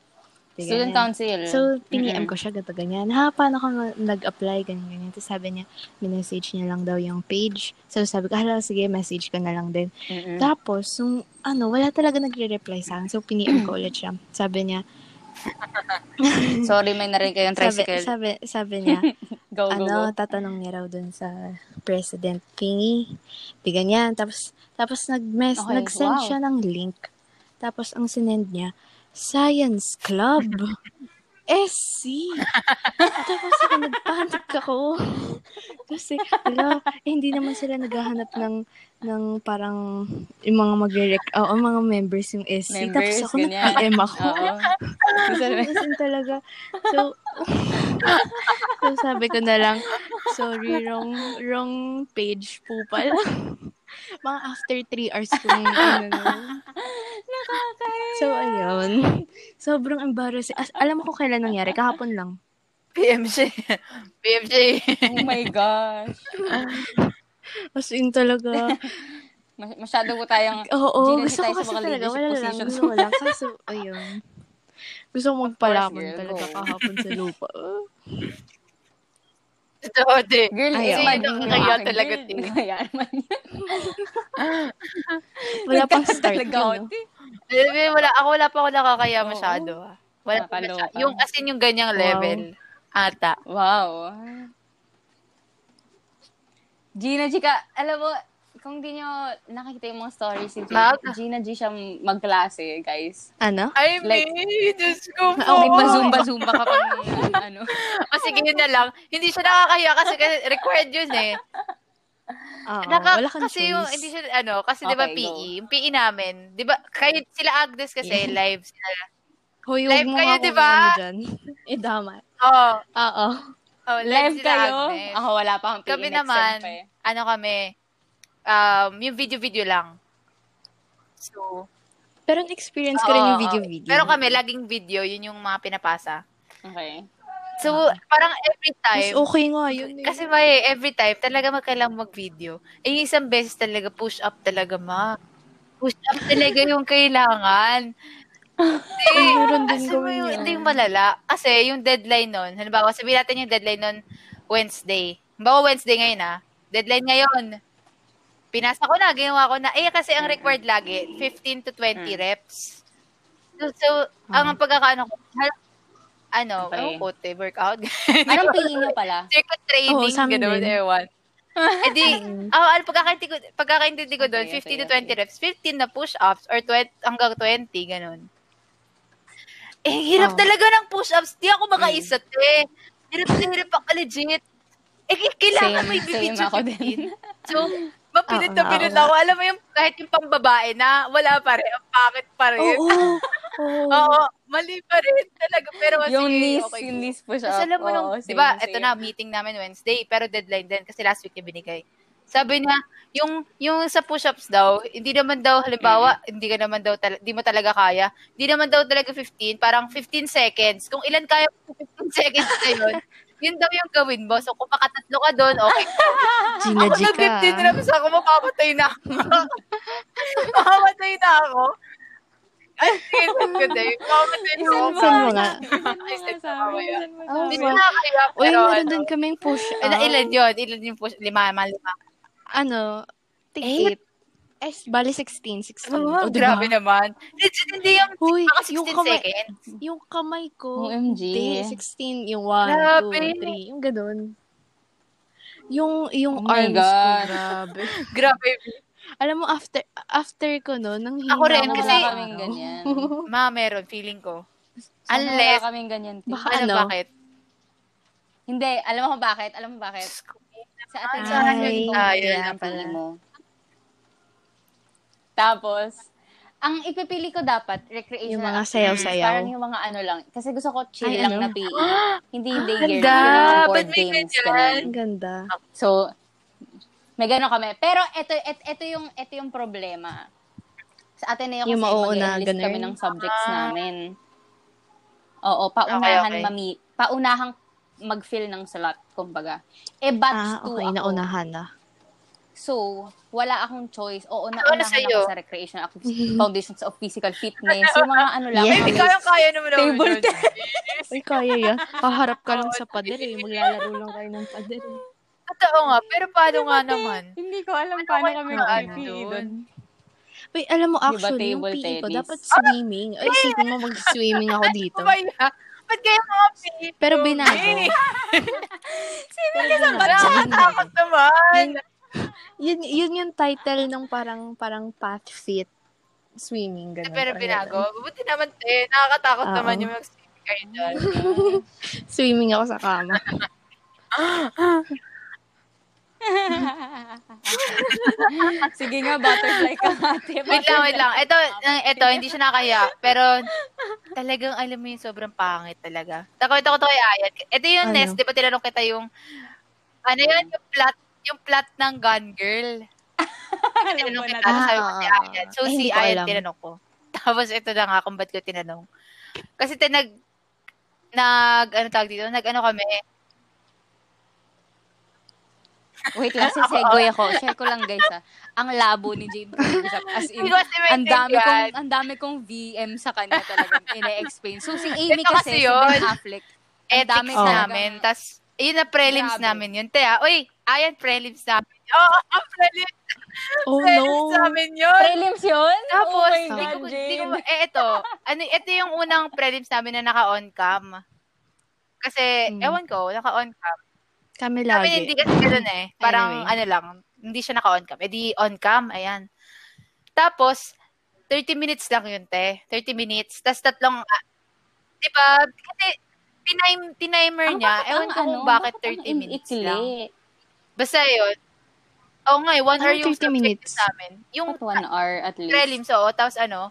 [0.57, 1.13] Di Student ganyan.
[1.13, 1.39] council.
[1.53, 1.59] So,
[1.93, 2.33] piniem Mm-mm.
[2.33, 3.13] ko siya, ganito, ganyan.
[3.13, 5.11] Ha, paano ka nag-apply, ganyan, ganyan.
[5.13, 5.65] Tapos sabi niya,
[6.01, 7.77] minessage niya lang daw yung page.
[7.93, 9.93] So, sabi ko, hala, sige, message ko na lang din.
[10.09, 10.41] Mm-mm.
[10.41, 13.13] Tapos, yung, ano, wala talaga nagre-reply sa akin.
[13.13, 14.17] So, piniem ko ulit siya.
[14.33, 14.81] Sabi niya,
[16.69, 18.03] Sorry, may narinig kayong sabi, tricycle.
[18.03, 19.01] sabi, sabi niya,
[19.57, 20.17] go, go, ano, go.
[20.17, 21.29] tatanong niya raw dun sa
[21.85, 23.17] president thingy.
[23.61, 24.17] Di ganyan.
[24.17, 26.25] Tapos, tapos nag-mess, Okay, nag-send wow.
[26.25, 26.97] siya ng link.
[27.57, 28.77] Tapos, ang sinend niya,
[29.17, 30.45] Science Club.
[31.47, 32.35] SC.
[32.99, 34.79] Tapos ako nagpanic ako.
[35.87, 38.55] Kasi, wala, eh, hindi naman sila naghahanap ng
[38.97, 40.09] ng parang
[40.41, 42.89] yung mga magre oo, mga members yung SC.
[42.89, 43.53] Members, Tapos ako ganyan.
[43.53, 44.25] nag-PM ako.
[45.85, 46.35] In talaga.
[46.91, 47.01] So,
[48.81, 49.79] so sabi ko na lang,
[50.33, 51.13] sorry, wrong,
[51.45, 51.75] wrong
[52.17, 53.13] page po pala.
[54.19, 56.25] Mga after three hours kung ano na.
[58.17, 58.93] So, ayun.
[59.57, 60.57] Sobrang embarrassing.
[60.57, 61.71] As, alam mo kung kailan nangyari?
[61.71, 62.31] Kahapon lang.
[62.97, 63.53] PMJ.
[64.25, 64.55] PMJ.
[65.05, 66.17] Oh my gosh.
[67.77, 68.73] As in talaga.
[69.61, 72.05] Mas- Masyado po tayong Oo, Gina, gusto tayo ko kasi talaga.
[72.09, 72.55] Wala lang.
[72.57, 73.13] Gusto ko lang.
[73.13, 74.21] Kaso, ayun.
[75.13, 77.49] Gusto ko magpalamon girl, talaga kahapon sa lupa.
[79.87, 80.45] Totoo, di.
[80.51, 80.99] Girl, Ayaw.
[80.99, 81.23] Kasi dream.
[81.47, 82.27] kaya Akin, talaga, girl.
[82.27, 82.35] te.
[82.43, 83.09] Kaya naman.
[85.67, 86.85] Wala pang start yun, ako, no?
[87.51, 89.31] Eh, wala, ako wala pa ako nakakaya Oo.
[89.31, 89.73] masyado.
[89.83, 89.97] ah.
[90.27, 90.95] Wala pa masyado.
[90.99, 92.01] Yung, as in, yung ganyang Wow.
[92.03, 92.41] level.
[92.91, 93.33] Ata.
[93.47, 94.13] Wow.
[96.97, 98.11] Gina G ka, alam mo,
[98.67, 99.07] kung di nyo
[99.47, 100.99] nakikita yung mga stories si Gina, Mag?
[101.15, 101.71] Gina G siya
[102.03, 103.31] magklase, guys.
[103.39, 103.71] Ano?
[103.73, 104.43] Ay, Like- me,
[104.75, 105.47] Diyos ko po.
[105.47, 106.91] Oh, May pa-zumba-zumba ka pang
[107.47, 107.63] ano.
[108.11, 108.87] O sige, yun na lang.
[109.07, 110.13] Hindi siya nakakaya kasi,
[110.51, 111.33] required yun eh.
[112.67, 113.71] Oo, Naka, wala kang kasi choice.
[113.71, 117.23] yung, hindi siya, ano, kasi di ba Okay, PE, yung PE namin, di ba, kayo,
[117.31, 118.35] sila Agnes kasi, Yeah.
[118.35, 118.89] live sila.
[119.63, 120.71] Hoy, Live kayo, di ba?
[120.91, 121.17] ano dyan.
[121.79, 122.19] Idama.
[122.41, 122.69] Oo.
[122.83, 123.27] Oo.
[123.87, 124.75] Oh, Live sila kayo?
[124.91, 125.15] Agnes.
[125.15, 126.83] Ako wala pa akong PE Kami next naman, eh.
[127.07, 127.57] ano kami,
[128.47, 129.99] um, yung video-video lang.
[131.19, 131.67] So,
[132.27, 133.87] Pero na-experience ko rin yung video-video.
[133.91, 136.23] Pero kami, laging video, yun yung mga pinapasa.
[136.63, 137.07] Okay.
[137.63, 137.73] So,
[138.13, 140.05] parang every Mas time, okay nga yun eh.
[140.05, 142.61] kasi may every time, talaga magkailangan mag-video.
[142.85, 145.17] Eh, yung isang beses talaga, push up talaga, ma.
[145.81, 147.97] Push up talaga yung kailangan.
[148.57, 150.37] Kasi, Meron din kasi mo yung, yun.
[150.41, 151.17] ito yung malala.
[151.29, 153.99] Kasi yung deadline nun, halimbawa, sabihin natin yung deadline nun,
[154.49, 155.17] Wednesday.
[155.37, 156.39] Halimbawa, Wednesday ngayon ah.
[156.73, 157.45] Deadline ngayon.
[158.57, 159.69] Pinasa ko na, ginawa ko na.
[159.77, 162.17] Eh, kasi ang required lagi, 15 to 20 Mm.
[162.17, 162.81] reps.
[163.61, 163.89] So, so
[164.33, 165.15] ang pagkakaano ko,
[166.35, 166.95] ano, Okay.
[166.95, 167.01] okay.
[167.01, 167.81] kote, workout.
[168.31, 169.33] Anong PE nyo pala?
[169.33, 171.07] Circuit training, amin gano'n, ewan.
[171.85, 172.07] Eh di,
[172.57, 175.89] oh, ano, pagkakaintindi ko, pagkakaintindi ko doon, Okay, 15 to okay, 20 reps, 15 na
[175.93, 178.31] push-ups, or 20, hanggang 20, gano'n.
[179.85, 180.39] Eh, hirap Oh.
[180.39, 181.37] talaga ng push-ups.
[181.43, 182.65] Di ako makaisa, te.
[183.13, 184.43] Hirap na hirap ako, legit.
[185.11, 186.67] Eh, kailangan Same, may bibidyo ako 15.
[186.67, 187.15] din.
[187.47, 187.59] So,
[188.17, 189.13] mapilit na pilit ako.
[189.13, 191.69] Alam mo yung, kahit yung pambabae na, wala pa rin.
[191.69, 192.61] Ang pakit pa rin.
[192.65, 193.21] Oo.
[193.57, 193.89] Oo.
[193.89, 194.21] Oo,
[194.53, 195.69] mali pa rin talaga.
[195.81, 196.81] Pero yung sige, knees, okay.
[196.85, 197.57] yung knees push up.
[197.57, 200.69] Tapos alam mo nung, Oo, di same, ba, ito na, meeting namin Wednesday, pero deadline
[200.69, 201.81] din kasi last week niya binigay.
[202.29, 202.77] Sabi niya,
[203.17, 207.33] yung yung sa push-ups daw, hindi naman daw, halimbawa, hindi ka naman daw, tal- di
[207.33, 210.93] mo talaga kaya, hindi naman daw talaga 15, parang 15 seconds.
[210.93, 212.95] Kung ilan kaya mo 15 seconds na yun,
[213.47, 214.37] yun daw yung gawin mo.
[214.43, 215.85] So, kung makatatlo ka doon, okay.
[216.67, 217.15] Gina ako G ka.
[217.15, 219.09] nag-15 reps ako, mamamatay na ako.
[220.57, 221.63] mamamatay na ako.
[222.77, 223.95] Ay, send ko din.
[224.05, 224.85] Comment din Isend ako.
[224.93, 225.49] mo Send mo nga.
[225.57, 226.17] Ay,
[227.09, 228.91] mo Oh, Hindi ko nakakaya, Uy, meron ano.
[228.93, 230.05] din kaming push Ilan, up.
[230.05, 230.53] ilan yun?
[230.53, 231.17] Ilan yung push?
[231.17, 231.93] Lima, lima.
[232.53, 233.09] Ano,
[233.57, 233.97] tig
[234.57, 234.87] Eight?
[234.87, 234.89] 8.
[234.89, 235.93] Eh, bali 16, 16.
[235.93, 236.57] Oh, O, diba?
[236.57, 237.13] grabe naman.
[237.37, 239.61] Legit, hindi yung Huy, baka yung 16 kamay, seconds.
[239.79, 241.21] yung kamay ko, OMG.
[241.21, 243.17] hindi, 16, yung 1, Grabe.
[243.37, 244.19] 2, 3, yung ganun.
[245.67, 246.89] Yung, yung Oh arms ko,
[247.27, 247.81] grabe.
[248.19, 248.49] Grabe.
[249.19, 252.83] Alam mo, after, after ko no, nang hina Ako rin, kasi- wala kaming ganyan.
[253.33, 254.47] Ma, meron, feeling ko.
[255.05, 256.17] Sana Unless, wala kaming ganyan.
[256.23, 256.33] Tim.
[256.33, 256.75] Baka ano, ano?
[256.87, 257.07] bakit?
[258.47, 259.51] Hindi, alam mo bakit?
[259.59, 260.07] Alam mo bakit?
[260.87, 261.51] Sa atin sa Ay.
[261.51, 262.83] atin kung ano yun nga pala.
[262.87, 263.05] mo.
[265.37, 266.09] Tapos,
[266.59, 269.29] ang ipipili ko dapat, recreational Yung mga sayaw-sayaw.
[269.29, 270.19] Parang yung mga ano lang.
[270.33, 271.45] Kasi gusto ko chill Ay, lang ano?
[271.45, 271.69] na PE.
[272.35, 273.15] hindi hindi Ang year ganda!
[273.15, 274.33] yung board Ba't may games.
[274.49, 275.35] Ang ganda.
[275.71, 276.09] So,
[277.17, 277.69] may gano'n kami.
[277.77, 280.27] Pero ito, ito, ito yung, ito yung problema.
[281.17, 283.53] Sa atin na yun Yung kasi mag-enlist kami ng subjects Ah.
[283.69, 283.95] namin.
[285.41, 286.43] Oo, paunahan Okay, okay.
[286.43, 287.53] mami, paunahang
[288.01, 289.61] mag-fill ng slot, kumbaga.
[290.01, 290.97] Eh, batch Ah, 2 okay, ako.
[290.97, 291.76] naunahan na.
[292.57, 294.25] So, wala akong choice.
[294.27, 295.23] Oo, Ano naunahan sa'yo?
[295.23, 298.65] ako sa recreation activities, foundations of physical fitness, yung mga ano lang.
[298.65, 298.81] Yes.
[298.81, 299.81] Baby, kayang-kaya naman ako.
[299.85, 300.23] Table yun.
[301.07, 301.77] Uy, kaya yan.
[301.77, 303.37] Haharap ka lang sa pader eh.
[303.37, 304.99] Maglalaro lang kayo ng pader eh.
[305.47, 307.23] Totoo nga, pero paano nga naman?
[307.37, 308.95] Hindi ko alam Ano paano kayo kami ano
[309.31, 309.47] doon.
[310.51, 312.17] Uy, alam mo, actually, yung table PE ko, tennis?
[312.17, 313.11] dapat swimming.
[313.15, 314.99] Ay, isipin mo mag-swimming ako dito.
[314.99, 315.53] Ano yan?
[315.87, 316.97] Ba't kaya mga people?
[316.99, 317.53] Pero binago.
[319.29, 320.11] Swimming ka sa batch.
[320.17, 321.67] Nakakatakot naman.
[322.57, 325.69] Yun, yun yung title ng parang, parang path fit
[326.37, 326.93] swimming.
[326.93, 327.81] Ganun, Pero binago.
[328.01, 328.85] Buti naman, eh.
[328.93, 329.57] Nakakatakot Oo.
[329.57, 330.95] naman yung mag-swimming kayo dyan.
[332.15, 333.17] Swimming ako sa kama.
[338.79, 340.43] Sige nga, butterfly ka ate.
[340.45, 341.13] Wait lang, wait lang.
[341.19, 341.37] Ito,
[341.93, 342.81] ito, hindi siya nakaya.
[343.01, 343.23] Pero,
[344.13, 346.25] talagang, alam mo yung sobrang pangit talaga.
[346.41, 347.33] Takwento ko to kay Ayan.
[347.53, 347.97] Ito yung Ano?
[347.97, 349.07] Nest, di ba tinanong kita yung,
[350.07, 350.97] ano yun, yung plot,
[351.27, 352.71] yung plot ng Gun Girl.
[353.97, 355.47] Tinanong kita, Ah, sabi ko si ah, Ayan.
[355.51, 356.71] So, eh, si Ayan tinanong ko.
[357.17, 358.83] Tapos, ito na nga kung ba't ko tinanong.
[359.57, 360.13] Kasi tinag,
[361.11, 362.85] nag, ano tawag dito, nag, ano kami,
[366.15, 367.35] Wait lang, sesegoy ako.
[367.35, 368.23] Share ko lang guys ah.
[368.55, 369.51] Ang labo ni Jade.
[370.15, 374.63] As in, ang dami kong ang dami kong VM sa kanya talagang ine-explain.
[374.63, 375.89] So si Amy Ito kasi, si kasi yun.
[375.91, 377.91] Ben Affleck, ang ethics dami talagang- namin.
[377.99, 379.45] Tapos, yun na prelims Grabe.
[379.45, 379.89] namin yun.
[379.93, 380.19] Te, ah.
[380.25, 381.69] Uy, ayan, prelims namin.
[381.93, 382.97] Oo, oh, prelims,
[383.67, 384.37] Oh prelims no!
[384.43, 384.93] namin yun.
[385.01, 385.81] Prelims yun?
[385.93, 387.87] Tapos, oh my di God, ko, di ko, eh, ito,
[388.27, 390.85] ano, ito yung unang prelims namin na naka-on cam.
[392.03, 392.63] Kasi, Hmm.
[392.63, 393.79] ewan ko, naka-on cam.
[394.39, 394.97] Kami Kami lagi.
[395.05, 395.85] hindi kasi ganun eh.
[396.01, 396.49] Parang, Anyway.
[396.49, 396.87] ano lang,
[397.23, 397.99] hindi siya naka-on cam.
[398.03, 399.29] Eh, di on cam, ayan.
[400.17, 400.75] Tapos,
[401.31, 402.63] 30 minutes lang yun, te.
[402.71, 403.41] 30 minutes.
[403.45, 404.23] Tapos, tatlong, ah,
[405.01, 405.87] di ba, kasi,
[406.47, 409.65] tinime, tinimer Ang niya, bakit ewan ko kung ano, bakit ang 30 minutes ikli?
[409.67, 409.83] lang.
[410.79, 411.37] Basta yun.
[412.29, 413.73] Oo nga, eh, one hour Anong yung 30 subject minutes?
[413.79, 414.13] namin.
[414.35, 415.53] Yung At one hour at least.
[415.55, 416.09] prelims, oo.
[416.15, 416.71] Tapos ano,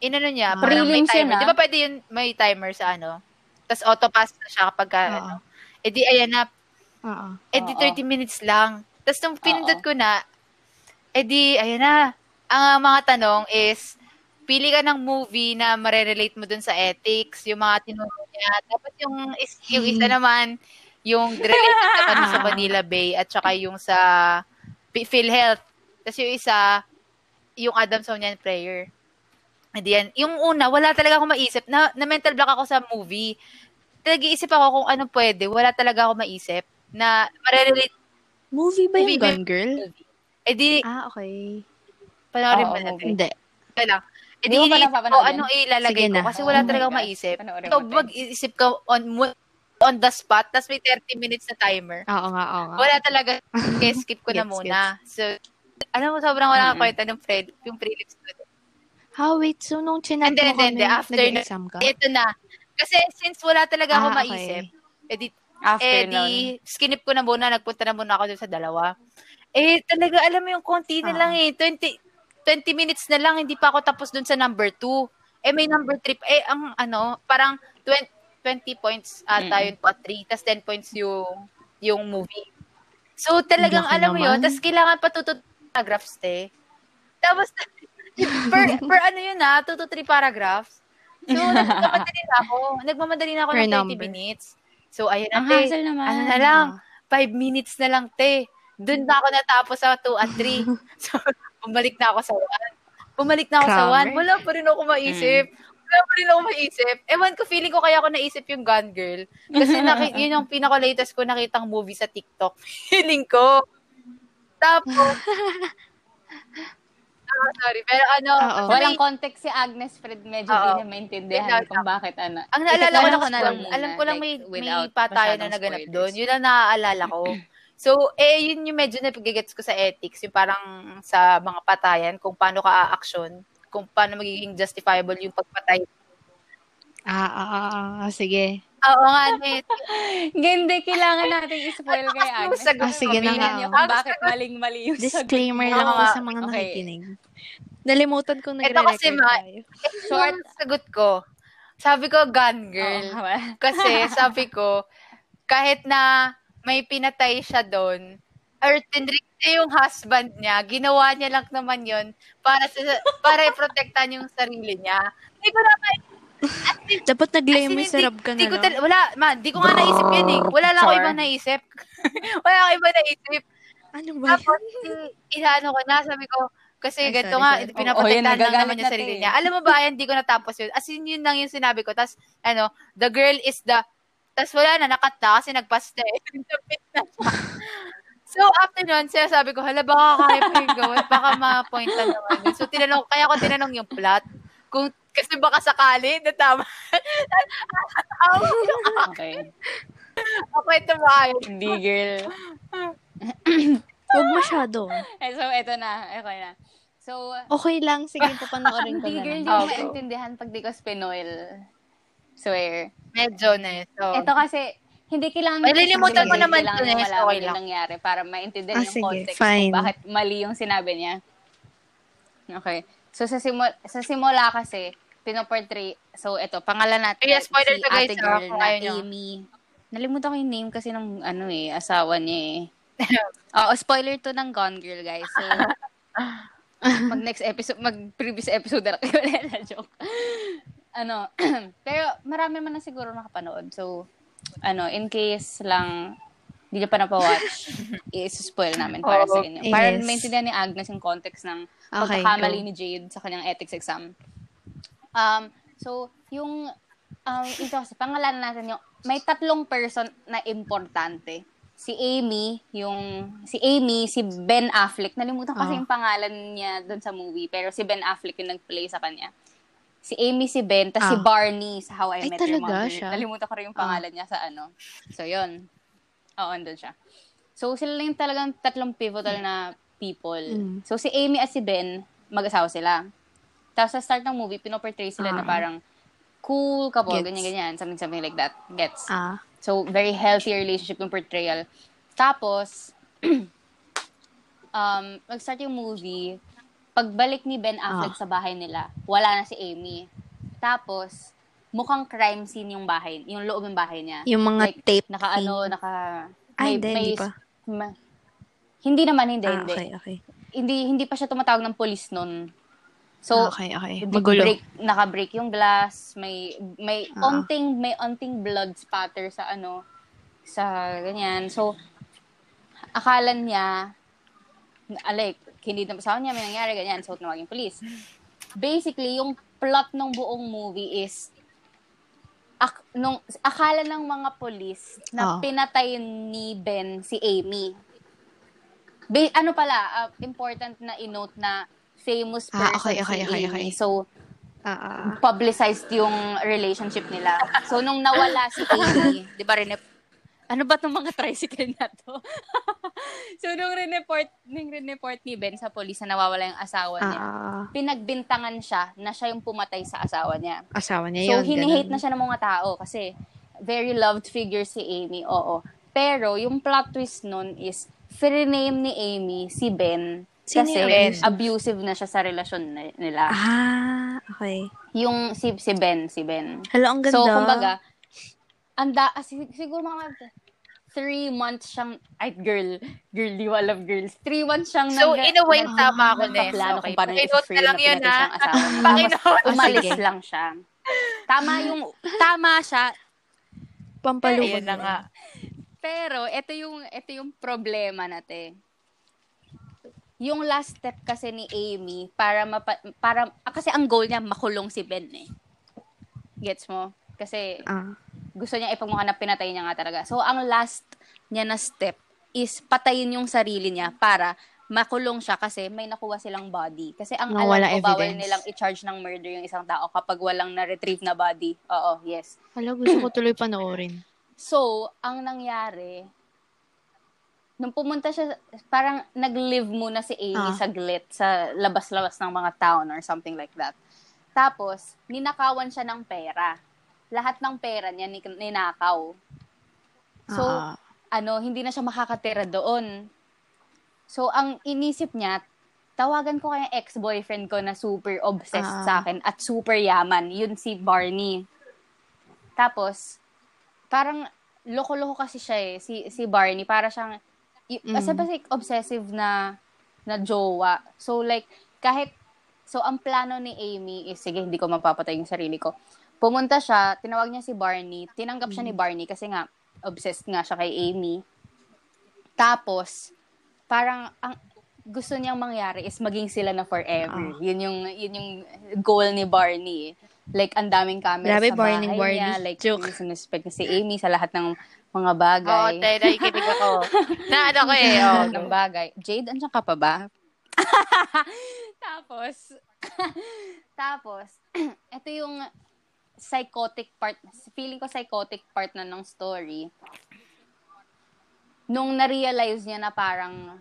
[0.00, 0.60] inano niya, Ah.
[0.60, 1.34] parang may timer.
[1.36, 1.40] ah.
[1.40, 3.22] Di ba pwede yun, may timer sa ano?
[3.68, 5.14] Tapos auto-pass na siya kapag, ka, Oo.
[5.18, 5.34] ano.
[5.82, 6.42] Eh di, ayan na,
[7.04, 7.28] Oo.
[7.52, 7.80] eh di Oo.
[7.80, 8.84] 30 minutes lang.
[9.06, 10.22] Tapos nung pinindot ko na,
[11.14, 11.96] eh di, ayan na.
[12.52, 13.96] Ang uh, mga tanong is,
[14.46, 18.52] pili ka ng movie na marerelate mo dun sa ethics, yung mga tinuro niya.
[18.66, 20.56] Tapos yung, is, yung isa naman,
[21.02, 23.96] yung related naman sa Manila Bay at saka yung sa
[24.90, 25.62] PhilHealth.
[26.00, 26.56] Tapos yung isa,
[27.54, 28.88] yung Adamsonian Prayer.
[29.70, 30.06] Hindi yan.
[30.14, 31.64] Yung una, wala talaga ako maisip.
[31.64, 33.36] Na, na mental block ako sa movie.
[34.02, 35.46] Nag-iisip ako kung ano pwede.
[35.46, 37.94] Wala talaga ako maisip na marerelate
[38.52, 39.72] Movie ba Movie yung ba- Gun Girl?
[39.80, 40.04] movie.
[40.44, 41.64] Eh di, Ah, okay.
[42.28, 43.06] panoorin Oo, mo natin.
[43.16, 43.28] Hindi.
[43.72, 44.02] Kaya lang.
[44.42, 45.54] Eh Hindi pa iniisip ko napapanood ano yan?
[45.54, 47.06] ilalagay ko kasi wala Oh talaga my akong God.
[47.06, 47.38] maisip.
[47.62, 47.70] Te.
[47.94, 49.02] mag-iisip ka on,
[49.86, 52.02] on the spot, tapos may 30 minutes na timer.
[52.10, 52.80] Oo nga, oo nga.
[52.80, 53.38] Wala talaga.
[53.80, 54.98] Kaya skip ko na muna.
[55.06, 55.22] So,
[55.94, 58.44] alam mo, sobrang wala akong kwenta ng pre, yung prelims ko.
[59.16, 59.62] Ha, wait.
[59.62, 60.86] So, nung Hindi, mo hindi, kami.
[60.86, 61.82] After nag-exam ka?
[61.82, 62.26] Ito na.
[62.78, 64.22] Kasi since wala talaga ako Ah, okay.
[64.22, 64.64] maisip,
[65.10, 65.28] edi,
[65.62, 68.94] After eh di, skinip ko na muna, nagpunta na muna ako dun sa dalawa.
[69.54, 71.26] Eh, talaga, alam mo yung konti na Ah.
[71.26, 71.52] lang eh.
[71.56, 71.98] 20,
[72.42, 75.08] 20 minutes na lang, hindi pa ako tapos dun sa number 2.
[75.42, 76.18] Eh, may number 3.
[76.22, 78.06] Eh, ang ano, parang 20,
[78.42, 79.66] 20 points ata Mm-mm.
[79.70, 80.26] yun po, 3.
[80.26, 81.46] Tapos 10 points yung,
[81.78, 82.50] yung movie.
[83.14, 84.42] So, talagang, Laki alam mo yun, naman.
[84.42, 85.34] tapos kailangan pa 2 to
[85.70, 86.50] paragraphs, te.
[87.22, 87.48] Tapos,
[88.52, 90.82] per, per ano yun ha, 2 to 3 paragraphs.
[91.22, 92.56] So, nagmamadali na ako.
[92.82, 93.98] Nagmamadali na ako Per ng 30 number.
[94.10, 94.44] minutes.
[94.90, 95.80] So, ayun na, Ang te.
[95.82, 96.04] naman.
[96.06, 96.66] Ano na lang,
[97.08, 98.46] 5 minutes na lang, te.
[98.76, 100.66] Doon na ako natapos sa 2 at 3.
[100.98, 101.14] so,
[101.62, 102.42] bumalik na ako sa 1.
[103.12, 103.92] bumalik na ako sa Grabe.
[103.92, 105.44] one, wala pa rin ako maisip.
[105.92, 106.96] Wala pa rin ako maisip.
[107.04, 109.28] Ewan ko, feeling ko kaya ako naisip yung Gun Girl.
[109.52, 112.56] Kasi naki- yun yung pinaka-latest ko nakitang movie sa TikTok.
[112.90, 113.60] Feeling ko.
[114.56, 115.14] Tapos,
[117.28, 120.22] ah, sorry, pero ano, basta Walang context si Agnes Fred.
[120.24, 120.64] Medyo Oo.
[120.64, 122.46] di niya maintindihan kung bakit ano.
[122.54, 125.38] Ang naalala ko lang, ko na lang muna, alam ko lang may, like, may patayan
[125.42, 126.12] na naganap doon.
[126.16, 127.22] Yun ang naaalala ko.
[127.82, 130.62] So, eh, yun yung medyo napagigets ko sa ethics, yung parang
[131.02, 133.42] sa mga patayan, kung paano ka a-action,
[133.74, 135.82] kung paano magiging justifiable yung pagpatay.
[137.02, 137.66] Ah, ah, ah,
[138.06, 138.62] ah, sige.
[138.78, 139.66] Oo nga, net.
[140.38, 142.62] Hindi, kailangan natin i-spoil kay Ano Agnes.
[142.62, 143.50] sagot Ah, sige na nga.
[143.66, 145.26] kung bakit sagot- maling-mali yung sagot.
[145.26, 146.14] Disclaimer Oo lang po nga.
[146.14, 146.50] sa mga Okay.
[146.54, 147.02] nakikinig.
[147.82, 149.66] Nalimutan kong Ito kasi, nagre-record ma-.
[150.06, 151.10] Short sagot ko.
[151.82, 153.06] Sabi ko, gun girl.
[153.18, 154.86] Oo, Kasi sabi ko,
[155.44, 156.30] kahit na
[156.62, 158.18] may pinatay siya doon,
[158.62, 162.06] or tinrik niya yung husband niya, ginawa niya lang naman yon
[162.40, 162.80] para sa,
[163.18, 165.00] para protektahan yung sarili niya.
[165.38, 165.98] Hindi ko na kaya,
[167.06, 170.30] Dapat in, may sarap ka hindi na tal- wala, ma, di ko nga naisip yun
[170.30, 170.40] eh.
[170.50, 171.60] Wala lang ako ibang naisip.
[172.46, 173.42] wala ako ibang naisip.
[173.94, 174.26] Ano ba?
[174.34, 174.62] Tapos,
[175.30, 176.50] inaano ko na, sabi ko,
[176.82, 179.20] kasi Ay, ganito sorry, nga, pinaprotektahan lang nagagalit naman yung sarili to eh.
[179.22, 179.30] niya.
[179.38, 180.70] Alam mo ba, hindi ko natapos yun.
[180.74, 181.94] As in, yun lang yung sinabi ko.
[181.94, 183.78] Tapos, ano, the girl is the,
[184.32, 186.18] tapos wala na, nakat na kasi eh.
[186.48, 187.32] Napit na siya.
[188.32, 191.04] So, after nun, sinasabi ko, hala, baka kaya pa yung gawin.
[191.04, 192.56] Baka ma-point na naman.
[192.56, 194.24] So, tinanong, kaya ko tinanong yung plot.
[194.72, 196.64] Kung, kasi baka sakali na tama.
[199.12, 199.52] Okay.
[200.54, 201.28] Ako ito ba?
[201.44, 202.24] Hindi, girl.
[204.12, 204.88] Huwag masyado.
[205.20, 206.08] Eh, so, eto na.
[206.16, 206.50] Okay na.
[207.02, 208.08] So, Okay lang.
[208.08, 209.44] Sige, papanoorin ko hindi, na girl, lang.
[209.44, 209.76] hindi ko Okay.
[209.84, 211.32] maintindihan pag di ko spinoil.
[212.42, 212.90] Swear.
[213.14, 213.84] Medyo na eh.
[213.94, 214.74] So, Ito kasi,
[215.06, 217.04] hindi kailangan Malilimutan mo naman kailangan to, niyo Nes.
[217.06, 217.54] malaman Okay lang.
[217.54, 219.68] nangyari para maintindihan Ah, yung sige, context fine.
[219.68, 221.14] kung bakit mali yung sinabi niya.
[222.50, 222.78] Okay.
[223.12, 224.90] So, sa, simula, sa simula kasi,
[225.22, 228.66] pinoportray, so ito, pangalan natin, Yeah, spoiler si to guys, ate ah, girl na.
[228.98, 229.44] Amy.
[229.92, 232.60] Nalimutan ko yung name kasi ng, ano eh, asawa niya eh.
[233.60, 235.28] Oo, spoiler to ng Gone Girl, guys.
[235.28, 235.44] So,
[237.12, 239.12] mag next episode, mag previous episode na kayo
[239.52, 239.92] na joke.
[240.92, 241.24] Ano,
[241.88, 243.72] pero marami man na siguro nakapanood.
[243.72, 244.04] So,
[244.60, 246.16] ano, in case lang
[246.68, 247.68] hindi niyo pa napawatch,
[248.16, 249.44] i-spoil namin para sa Oo.
[249.44, 249.60] inyo.
[249.68, 250.04] Para Yes.
[250.04, 252.64] maintindihan ni Agnes yung context ng Okay, pagkakamali go.
[252.64, 254.16] ni Jade sa kanyang ethics exam.
[255.12, 256.72] Um, so, yung,
[257.22, 261.44] um, ito kasi, pangalanan natin yung, may tatlong person na importante.
[261.74, 265.76] Si Amy, yung, si Amy, si Ben Affleck, nalimutan kasi Ah.
[265.76, 269.28] yung pangalan niya doon sa movie, pero si Ben Affleck yung nag-play sa kanya.
[270.02, 271.14] Si Amy, si Ben, si Ah.
[271.16, 272.90] Barney sa How I Ay, Met Your Mother.
[272.90, 273.06] siya?
[273.06, 273.12] Ah.
[273.14, 274.74] Nalimutan ko rin yung pangalan niya sa ano.
[275.14, 275.70] So, yun.
[276.34, 276.90] Oo, andun siya.
[277.54, 279.54] So, sila lang yung talagang tatlong pivotal na
[279.96, 280.42] people.
[280.42, 280.82] Mm.
[280.82, 283.06] So, si Amy at si Ben, mag-asawa sila.
[283.72, 285.48] Tapos, sa start ng movie, pinoportray sila na Ah.
[285.48, 285.74] parang
[286.42, 288.50] cool couple, ganyan-ganyan, something, something like that.
[288.68, 289.06] Gets.
[289.06, 289.38] Ah.
[289.62, 291.62] So, very healthy relationship yung portrayal.
[292.18, 292.90] Tapos,
[294.74, 296.42] um, mag-start yung movie,
[296.92, 298.20] pagbalik ni Ben Affleck Ah.
[298.20, 300.06] sa bahay nila, wala na si Amy.
[300.58, 301.32] Tapos,
[301.70, 304.22] mukhang crime scene yung bahay, yung loob ng bahay niya.
[304.26, 305.08] Yung mga Like, tape.
[305.08, 305.90] Naka ano, naka...
[306.54, 307.32] Ay, hindi, hindi pa.
[307.66, 307.96] ma-
[308.80, 309.72] hindi naman, hindi, Ah, hindi.
[309.72, 310.16] okay, okay.
[310.52, 312.52] Hindi, hindi pa siya tumatawag ng polis nun.
[313.22, 314.02] So, okay, okay.
[314.02, 314.42] hindi Magulo.
[314.42, 317.30] break, naka-break yung glass, may may Ah.
[317.30, 319.86] onting may onting blood spatter sa ano
[320.42, 321.46] sa ganyan.
[321.46, 321.78] So
[322.90, 323.94] akala niya
[325.00, 327.78] ah, like hindi na sa niya may nangyari ganyan, so tumawag yung police.
[328.52, 331.30] Basically, yung plot ng buong movie is
[332.58, 335.38] ak, nung akala ng mga police na Ah.
[335.38, 337.74] pinatay ni Ben si Amy.
[339.08, 341.66] Ba- ano pala, ah, important na i-note na
[341.98, 343.50] famous person Ah, okay, okay, si okay, Amy.
[343.50, 343.66] okay.
[343.70, 344.06] So,
[344.64, 345.18] ah.
[345.18, 347.34] publicized yung relationship nila.
[347.66, 349.74] So, nung nawala si Amy, di ba rin,
[350.48, 352.12] ano ba itong mga tricycle na to?
[353.42, 357.64] so, nung rineport, nung rineport ni Ben sa polis na nawawala yung asawa niya, ah.
[357.70, 360.66] pinagbintangan siya na siya yung pumatay sa asawa niya.
[360.74, 361.56] Asawa niya So, yun.
[361.56, 361.92] hinihate ganun.
[361.94, 363.14] na siya ng mga tao kasi
[363.62, 365.62] very loved figure si Amy, oo.
[365.92, 367.88] Pero, yung plot twist nun is,
[368.22, 371.14] name ni Amy si Ben Sino kasi Ben?
[371.22, 372.62] abusive na siya sa relasyon
[372.98, 373.30] nila.
[373.30, 374.66] Ah, okay.
[374.92, 376.60] Yung si, si Ben, si Ben.
[376.74, 377.14] Hello, ang ganda.
[377.14, 377.70] So, kumbaga,
[378.74, 380.16] anda, ah, sig- siguro mga
[380.92, 382.76] three months siyang, ay, girl,
[383.08, 384.12] girl, di love girls.
[384.20, 386.36] Three months siyang So, nag- in a way, nag- tama ako, Nes.
[386.52, 386.84] nagpaplano Okay.
[386.84, 388.18] kung paano na lang na yun, ha?
[388.82, 389.48] Pakinote.
[389.48, 389.96] umalis Sige.
[389.98, 390.44] lang siya.
[391.24, 391.80] Tama yung,
[392.18, 392.84] tama siya,
[394.02, 394.58] Pampaluban.
[394.58, 394.96] Ayun na nga.
[395.78, 398.58] pero ito yung ito yung problema natin.
[400.18, 404.70] yung last step kasi ni Amy para mapa, para ah, kasi ang goal niya makulong
[404.70, 405.26] si Ben eh.
[406.36, 406.94] Gets mo?
[407.16, 407.94] Kasi Ah.
[408.32, 410.04] Gusto niya ipagmukha na pinatay niya nga talaga.
[410.08, 410.84] So ang last
[411.28, 411.96] niya na step
[412.32, 414.34] is patayin yung sarili niya para
[414.72, 416.96] makulong siya kasi may nakuha silang body.
[416.96, 420.16] Kasi ang Na alam wala ko, bawal nilang i-charge ng murder yung isang tao kapag
[420.16, 421.60] walang na-retrieve na body.
[421.68, 422.40] Oo, yes.
[422.56, 423.92] Hala, gusto ko tuloy panoorin.
[424.42, 426.02] So, ang nangyari,
[427.54, 428.34] nung pumunta siya,
[428.66, 430.56] parang nag-live muna si Amy Ah.
[430.56, 433.76] sa glit, sa labas-labas ng mga town or something like that.
[434.34, 436.58] Tapos, ninakawan siya ng pera.
[437.12, 439.12] Lahat ng pera niya ni- ninakaw.
[440.32, 440.80] So, Ah.
[441.12, 443.06] ano, hindi na siya makakatira doon.
[444.08, 445.44] So, ang inisip niya,
[445.92, 448.84] tawagan ko kaya ex-boyfriend ko na super obsessed Ah.
[448.84, 450.32] sa akin at super yaman.
[450.32, 451.44] Yun si Barney.
[452.56, 453.20] Tapos,
[453.92, 454.24] parang
[454.64, 456.64] loko-loko kasi siya eh, si, si Barney.
[456.64, 457.20] Para siyang,
[457.68, 457.92] Mm.
[457.92, 458.12] basta
[458.48, 459.56] obsessive na,
[460.04, 460.80] na jowa.
[460.96, 461.44] So, like,
[461.80, 462.12] kahit,
[462.64, 465.76] so, ang plano ni Amy is, sige, hindi ko mapapatay yung sarili ko.
[466.22, 468.06] Pumunta siya, tinawag niya si Barney.
[468.14, 469.50] Tinanggap siya ni Barney kasi nga,
[469.82, 471.18] obsessed nga siya kay Amy.
[472.32, 473.10] Tapos,
[473.66, 474.38] parang, ang
[474.82, 477.34] gusto niyang mangyari is maging sila na forever.
[477.38, 478.30] Yun yung, yun yung
[478.78, 479.90] goal ni Barney.
[479.90, 479.92] eh.
[480.30, 482.18] Like, ang daming camera Grabe, sa Barney, bahay Barney.
[482.18, 482.32] niya.
[482.38, 482.86] Like, Joke.
[482.88, 484.54] sinuspect niya si Amy sa lahat ng
[484.92, 485.74] mga Oo, bagay.
[485.82, 486.70] tayo, nakikinig ako.
[487.34, 487.94] na ano ko eh.
[487.98, 488.86] Oh, Oh, ng bagay.
[488.96, 489.94] Jade, andiyan ka pa ba?
[491.82, 492.54] tapos,
[493.74, 494.28] tapos,
[494.96, 495.42] ito yung
[496.22, 497.18] psychotic part,
[497.52, 499.66] feeling ko psychotic part na ng story.
[501.66, 503.58] Nung na-realize niya na parang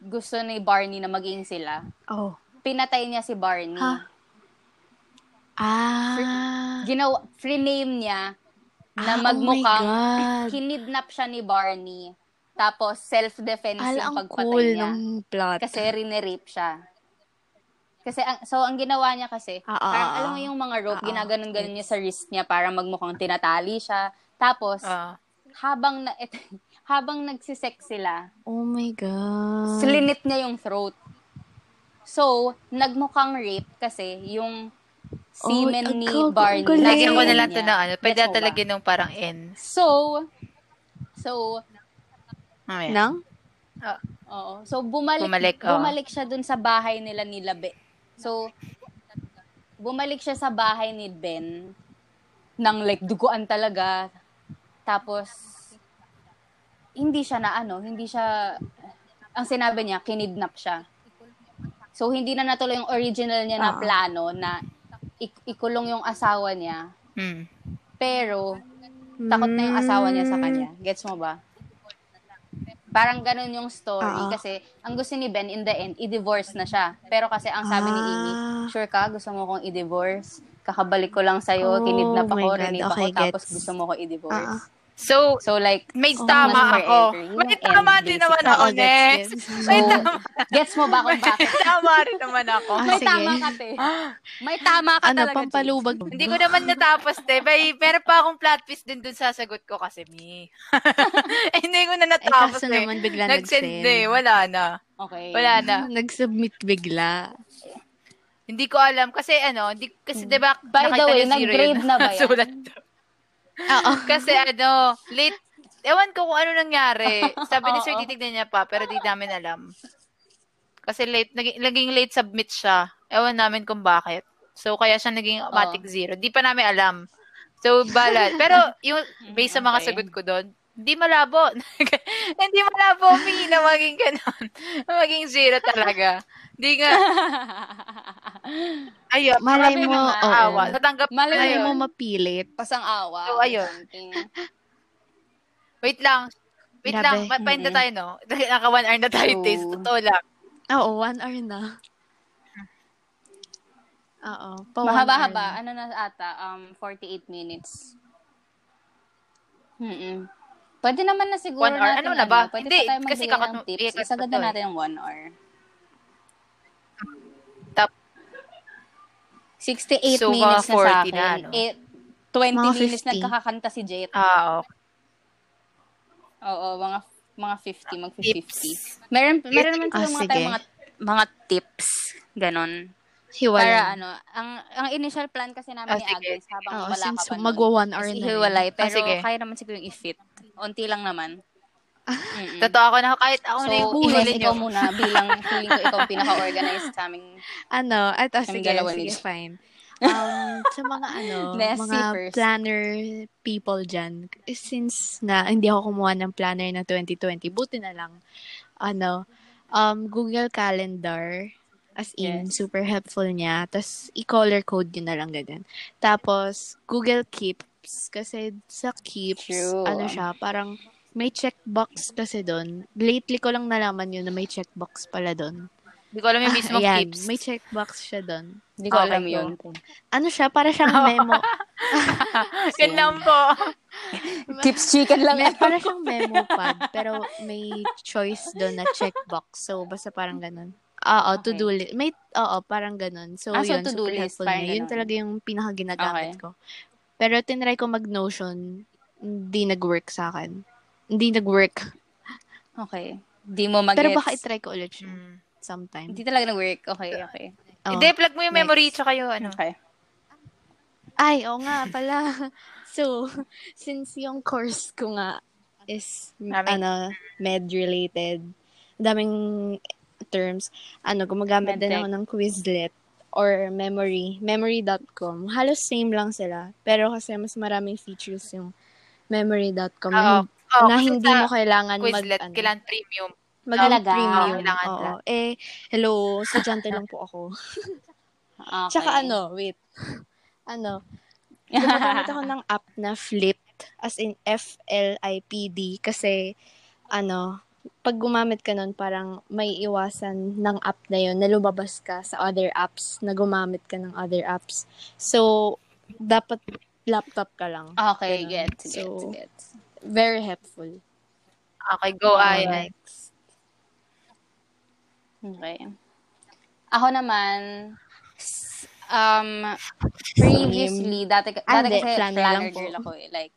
[0.00, 2.36] gusto ni Barney na maging sila, Oh.
[2.60, 3.80] pinatay niya si Barney.
[3.80, 3.94] Ha?
[5.56, 6.80] Ah.
[6.84, 8.32] Ginawa, free name niya
[8.96, 10.48] na Ah, magmukhang Oh my God.
[10.52, 12.12] kinidnap siya ni Barney.
[12.56, 14.88] Tapos self-defense Ala, yung pagpatay cool niya.
[14.92, 15.58] ng plot.
[15.60, 16.80] Kasi rinerape siya.
[18.00, 21.04] Kasi, ang, so, ang ginawa niya kasi, ah, parang ah, alam mo yung mga rope,
[21.04, 24.08] ginaganon-ganon niya sa wrist niya para magmukhang tinatali siya.
[24.34, 25.20] Tapos, Ah.
[25.60, 26.32] habang na, et,
[26.90, 29.78] habang nagsisex sila, oh my God.
[29.78, 30.96] slinit niya yung throat.
[32.02, 32.24] So,
[32.68, 34.72] nagmukhang rape kasi yung
[35.30, 36.64] semen Oh, ni Barney.
[36.64, 37.56] Lagyan ko na lang niya.
[37.56, 37.92] to ng ano.
[37.96, 39.52] Pwede na talaga nung parang N.
[39.54, 40.18] So,
[41.14, 41.62] so,
[42.64, 42.90] Mamaya.
[42.90, 43.14] Nang?
[44.26, 44.62] Oo.
[44.62, 45.70] So, bumalik, Bumalik, oo.
[45.70, 47.74] bumalik siya dun sa bahay nila ni Labe.
[48.20, 48.52] So,
[49.80, 51.72] bumalik siya sa bahay ni Ben
[52.60, 54.12] nang like duguan talaga.
[54.84, 55.32] Tapos,
[56.92, 58.60] hindi siya na ano, hindi siya,
[59.32, 60.84] ang sinabi niya, kinidnap siya.
[61.96, 63.80] So, hindi na natuloy yung original niya na Ah.
[63.80, 64.60] plano na
[65.16, 66.92] ik- ikulong yung asawa niya.
[67.16, 67.48] Hmm.
[67.96, 68.60] Pero,
[69.16, 70.44] takot na yung asawa niya sa Mm.
[70.44, 70.68] kanya.
[70.80, 71.40] Gets mo ba?
[72.90, 74.06] Parang ganun yung story.
[74.26, 74.30] Oo.
[74.30, 76.98] Kasi, ang gusto ni Ben, in the end, i-divorce na siya.
[77.06, 78.66] Pero kasi, ang sabi ni Amy, Ah.
[78.66, 80.42] sure ka, gusto mo kong i-divorce?
[80.60, 83.54] Kakabalik ko lang sa'yo, Oh kinidnap ako, rinip Okay, ako, tapos gets.
[83.54, 84.58] gusto mo ko i-divorce.
[84.58, 86.98] Ah, So, So, like, may Oh, tama ako.
[87.34, 89.32] May tama din naman ako, Next.
[89.64, 90.20] May tama.
[90.46, 91.48] gets mo ba kung bakit?
[91.58, 92.72] tama rin naman ako.
[92.74, 93.08] Ah, May sige.
[93.08, 93.70] tama ka, te.
[94.40, 95.96] May tama ka ano, talaga, pampalubag.
[96.04, 97.40] Hindi ko naman natapos, te.
[97.40, 100.44] May, meron pa akong plot twist din dun sa sagot ko kasi, mi.
[101.54, 102.72] eh, hindi ko na Eh, natapos, kaso eh.
[102.76, 103.86] naman bigla Nag-send, nag-send.
[103.86, 104.04] eh.
[104.04, 104.64] Wala na.
[104.98, 105.32] Okay.
[105.32, 105.76] Wala na.
[105.96, 107.32] Nag-submit bigla.
[108.44, 109.08] Hindi ko alam.
[109.10, 112.20] Kasi ano, hindi, kasi diba, By the nakita way, nag-grade na ba yan?
[112.20, 112.50] Sulat.
[113.68, 113.92] Oo.
[114.10, 115.36] Kasi ano, late,
[115.84, 117.34] ewan ko kung ano nangyari.
[117.44, 119.60] Sabi ni Sir, titignan niya pa, pero di namin alam.
[120.80, 122.88] Kasi late, naging, naging late submit siya.
[123.12, 124.24] Ewan namin kung bakit.
[124.56, 126.16] So, kaya siya naging automatic zero.
[126.16, 126.96] Di pa namin alam.
[127.60, 128.36] So, balat.
[128.40, 129.00] Pero, yung,
[129.36, 129.86] based sa mga Okay.
[129.92, 130.46] sagot ko doon,
[130.76, 131.50] hindi malabo.
[132.40, 134.44] hindi malabo, Mi, na maging ganun.
[134.86, 136.22] maging zero talaga.
[136.54, 136.92] Di nga.
[139.16, 140.30] Ayun, Malay mo, oo.
[140.30, 140.70] awa.
[140.70, 142.48] Natanggap Malay Malay mo mapilit.
[142.54, 143.28] Pasang awa.
[143.28, 143.72] So, ayun.
[145.82, 146.30] Wait lang.
[146.80, 147.04] Wait Grabe.
[147.04, 147.16] lang.
[147.28, 147.76] Mapain na Mm-mm.
[147.76, 148.08] tayo, no?
[148.50, 149.44] Naka one hour na tayo, Oo.
[149.44, 149.68] taste.
[149.68, 150.22] Totoo lang.
[150.70, 151.60] Oo, one hour na.
[154.20, 154.52] Oo.
[154.80, 155.60] Mahaba-haba.
[155.60, 156.30] Ano na ata?
[156.40, 157.98] Um, 48 minutes.
[159.80, 160.28] Mm
[160.80, 161.92] Pwede naman na siguro One hour?
[161.92, 162.40] natin, Ano na ba?
[162.48, 163.80] Pwede Hindi, pa tayo kasi kakat- ng tips.
[163.86, 164.42] ikat Isagad na eh.
[164.42, 165.18] natin yung one hour.
[167.70, 167.90] Tap.
[169.58, 171.12] 68 So, minutes na sa 40 akin.
[171.12, 171.48] na, no?
[171.52, 171.70] Eh,
[172.30, 173.10] 20 Mga minutes 50.
[173.12, 174.10] nagkakakanta si Jet.
[174.10, 174.76] Ah, okay.
[176.42, 176.98] Oo, mga
[177.36, 178.32] mga 50, mag 50.
[178.32, 178.60] Tips.
[179.08, 180.60] Meron meron naman Ah, silang mga tayong mga
[181.02, 181.88] mga tips,
[182.34, 182.72] ganon.
[183.30, 183.62] Hiwalay.
[183.62, 186.30] Para ano, ang ang initial plan kasi namin Ah, ni sige.
[186.34, 188.18] Agnes habang Oo, wala since ka pa magwa one hour na rin.
[188.18, 188.68] ihiwalay.
[188.68, 189.12] Ah, Pero sige.
[189.22, 190.18] kaya naman siguro yung i-fit.
[190.56, 191.30] Unti lang naman.
[192.02, 192.58] Mm-mm.
[192.64, 194.60] Totoo ako na kahit ako So, na yung Ines, huli ikaw nyo.
[194.60, 197.38] muna bilang feeling ko ikaw pinaka-organized sa aming
[197.70, 199.54] Ano, at oh, sige, sige, fine.
[200.00, 202.32] Um, sa mga ano, Nessie mga first.
[202.32, 202.84] planner
[203.44, 207.20] people dyan, eh, since nga hindi ako kumuha ng planner na 2020,
[207.52, 208.16] buti na lang,
[208.80, 209.28] ano,
[209.68, 211.52] um, Google Calendar,
[212.00, 212.56] as in, Yes.
[212.56, 213.68] super helpful niya.
[213.68, 215.68] Tapos, i-color code yun na lang ganyan.
[216.00, 219.84] Tapos, Google Keeps, kasi sa Keeps, True.
[219.84, 220.80] ano siya, parang
[221.12, 222.88] may checkbox kasi doon.
[222.94, 225.68] Lately ko lang nalaman yun na may checkbox pala doon.
[226.10, 227.22] Hindi ko alam yung mismo Ayan, tips.
[227.24, 228.58] may checkbox siya doon.
[228.74, 229.48] Hindi ko Okay, alam yun.
[230.10, 230.50] Ano siya?
[230.50, 231.38] Para siyang memo.
[232.82, 233.38] Yan lang po.
[234.66, 235.38] Tips chicken lang.
[235.38, 236.90] may, para siyang memo pad.
[236.90, 237.70] Pero may
[238.02, 239.54] choice doon na checkbox.
[239.54, 240.74] So, basta parang ganun.
[241.00, 241.42] Oo, Okay.
[241.56, 241.92] to-do list.
[241.96, 243.40] May, oo, parang ganun.
[243.40, 244.74] So, Ah, so yun, to-do super list, helpful parang niya.
[244.76, 246.40] Yun talaga yung pinaka-ginagamit Okay.
[246.40, 246.48] ko.
[247.16, 248.84] Pero tinry ko mag-Notion,
[249.20, 250.60] hindi nag-work sa akin.
[251.08, 251.76] Hindi nag-work.
[252.78, 253.16] Okay.
[253.40, 255.34] Di mo mag Pero baka itry ko ulit siya Mm.
[255.60, 256.08] sometime.
[256.12, 256.80] Hindi talaga nag-work.
[256.86, 257.46] Okay, okay.
[257.88, 257.92] Oo.
[257.96, 258.64] Hindi, plug mo yung Next.
[258.68, 259.48] memory tsaka yung ano.
[259.52, 259.72] Okay.
[261.16, 262.16] Ay, oo nga pala.
[262.90, 263.30] So,
[263.78, 265.38] since yung course ko nga
[265.86, 266.66] is, Dami.
[266.66, 268.42] ano, med-related,
[268.98, 269.78] daming
[270.30, 270.70] terms,
[271.02, 272.00] ano, gumagamit din Medtech.
[272.00, 272.94] ako ng Quizlet
[273.30, 275.50] or Memory, memory.com.
[275.54, 276.74] Halos same lang sila.
[276.82, 278.74] Pero kasi mas maraming features yung
[279.30, 283.30] memory.com na, Oo, na hindi mo kailangan mag, Quizlet, ano, kailangan premium.
[283.66, 284.10] mag Talaga?
[284.14, 284.56] premium.
[284.58, 285.02] Kailangan Oo.
[285.02, 285.16] lang.
[285.26, 285.50] Eh,
[285.94, 287.40] hello, estudyante lang po ako.
[288.58, 288.88] okay.
[288.90, 289.78] Tsaka ano, wait.
[290.66, 291.06] Ano,
[291.70, 296.58] gumagamit ako ng app na Flipped, as in F-L-I-P-D, kasi,
[297.06, 297.62] ano,
[298.00, 302.36] pag gumamit ka nun, parang may iwasan ng app na yun, na lumabas ka sa
[302.42, 304.84] other apps, na gumamit ka ng other apps.
[305.16, 305.76] So,
[306.10, 306.60] dapat
[307.04, 307.96] laptop ka lang.
[307.96, 308.50] Okay, Ganun.
[308.50, 309.62] gets, gets, So, gets.
[310.00, 311.00] Very helpful.
[311.80, 312.88] Okay, go, Oo, Ayan.
[312.88, 313.32] next.
[315.40, 315.88] Okay.
[316.90, 317.58] Ako naman,
[318.36, 319.64] s- um,
[320.36, 323.28] previously, dati, dati Ah, hindi, kasi planner planner, girl ako eh.
[323.32, 323.52] Like,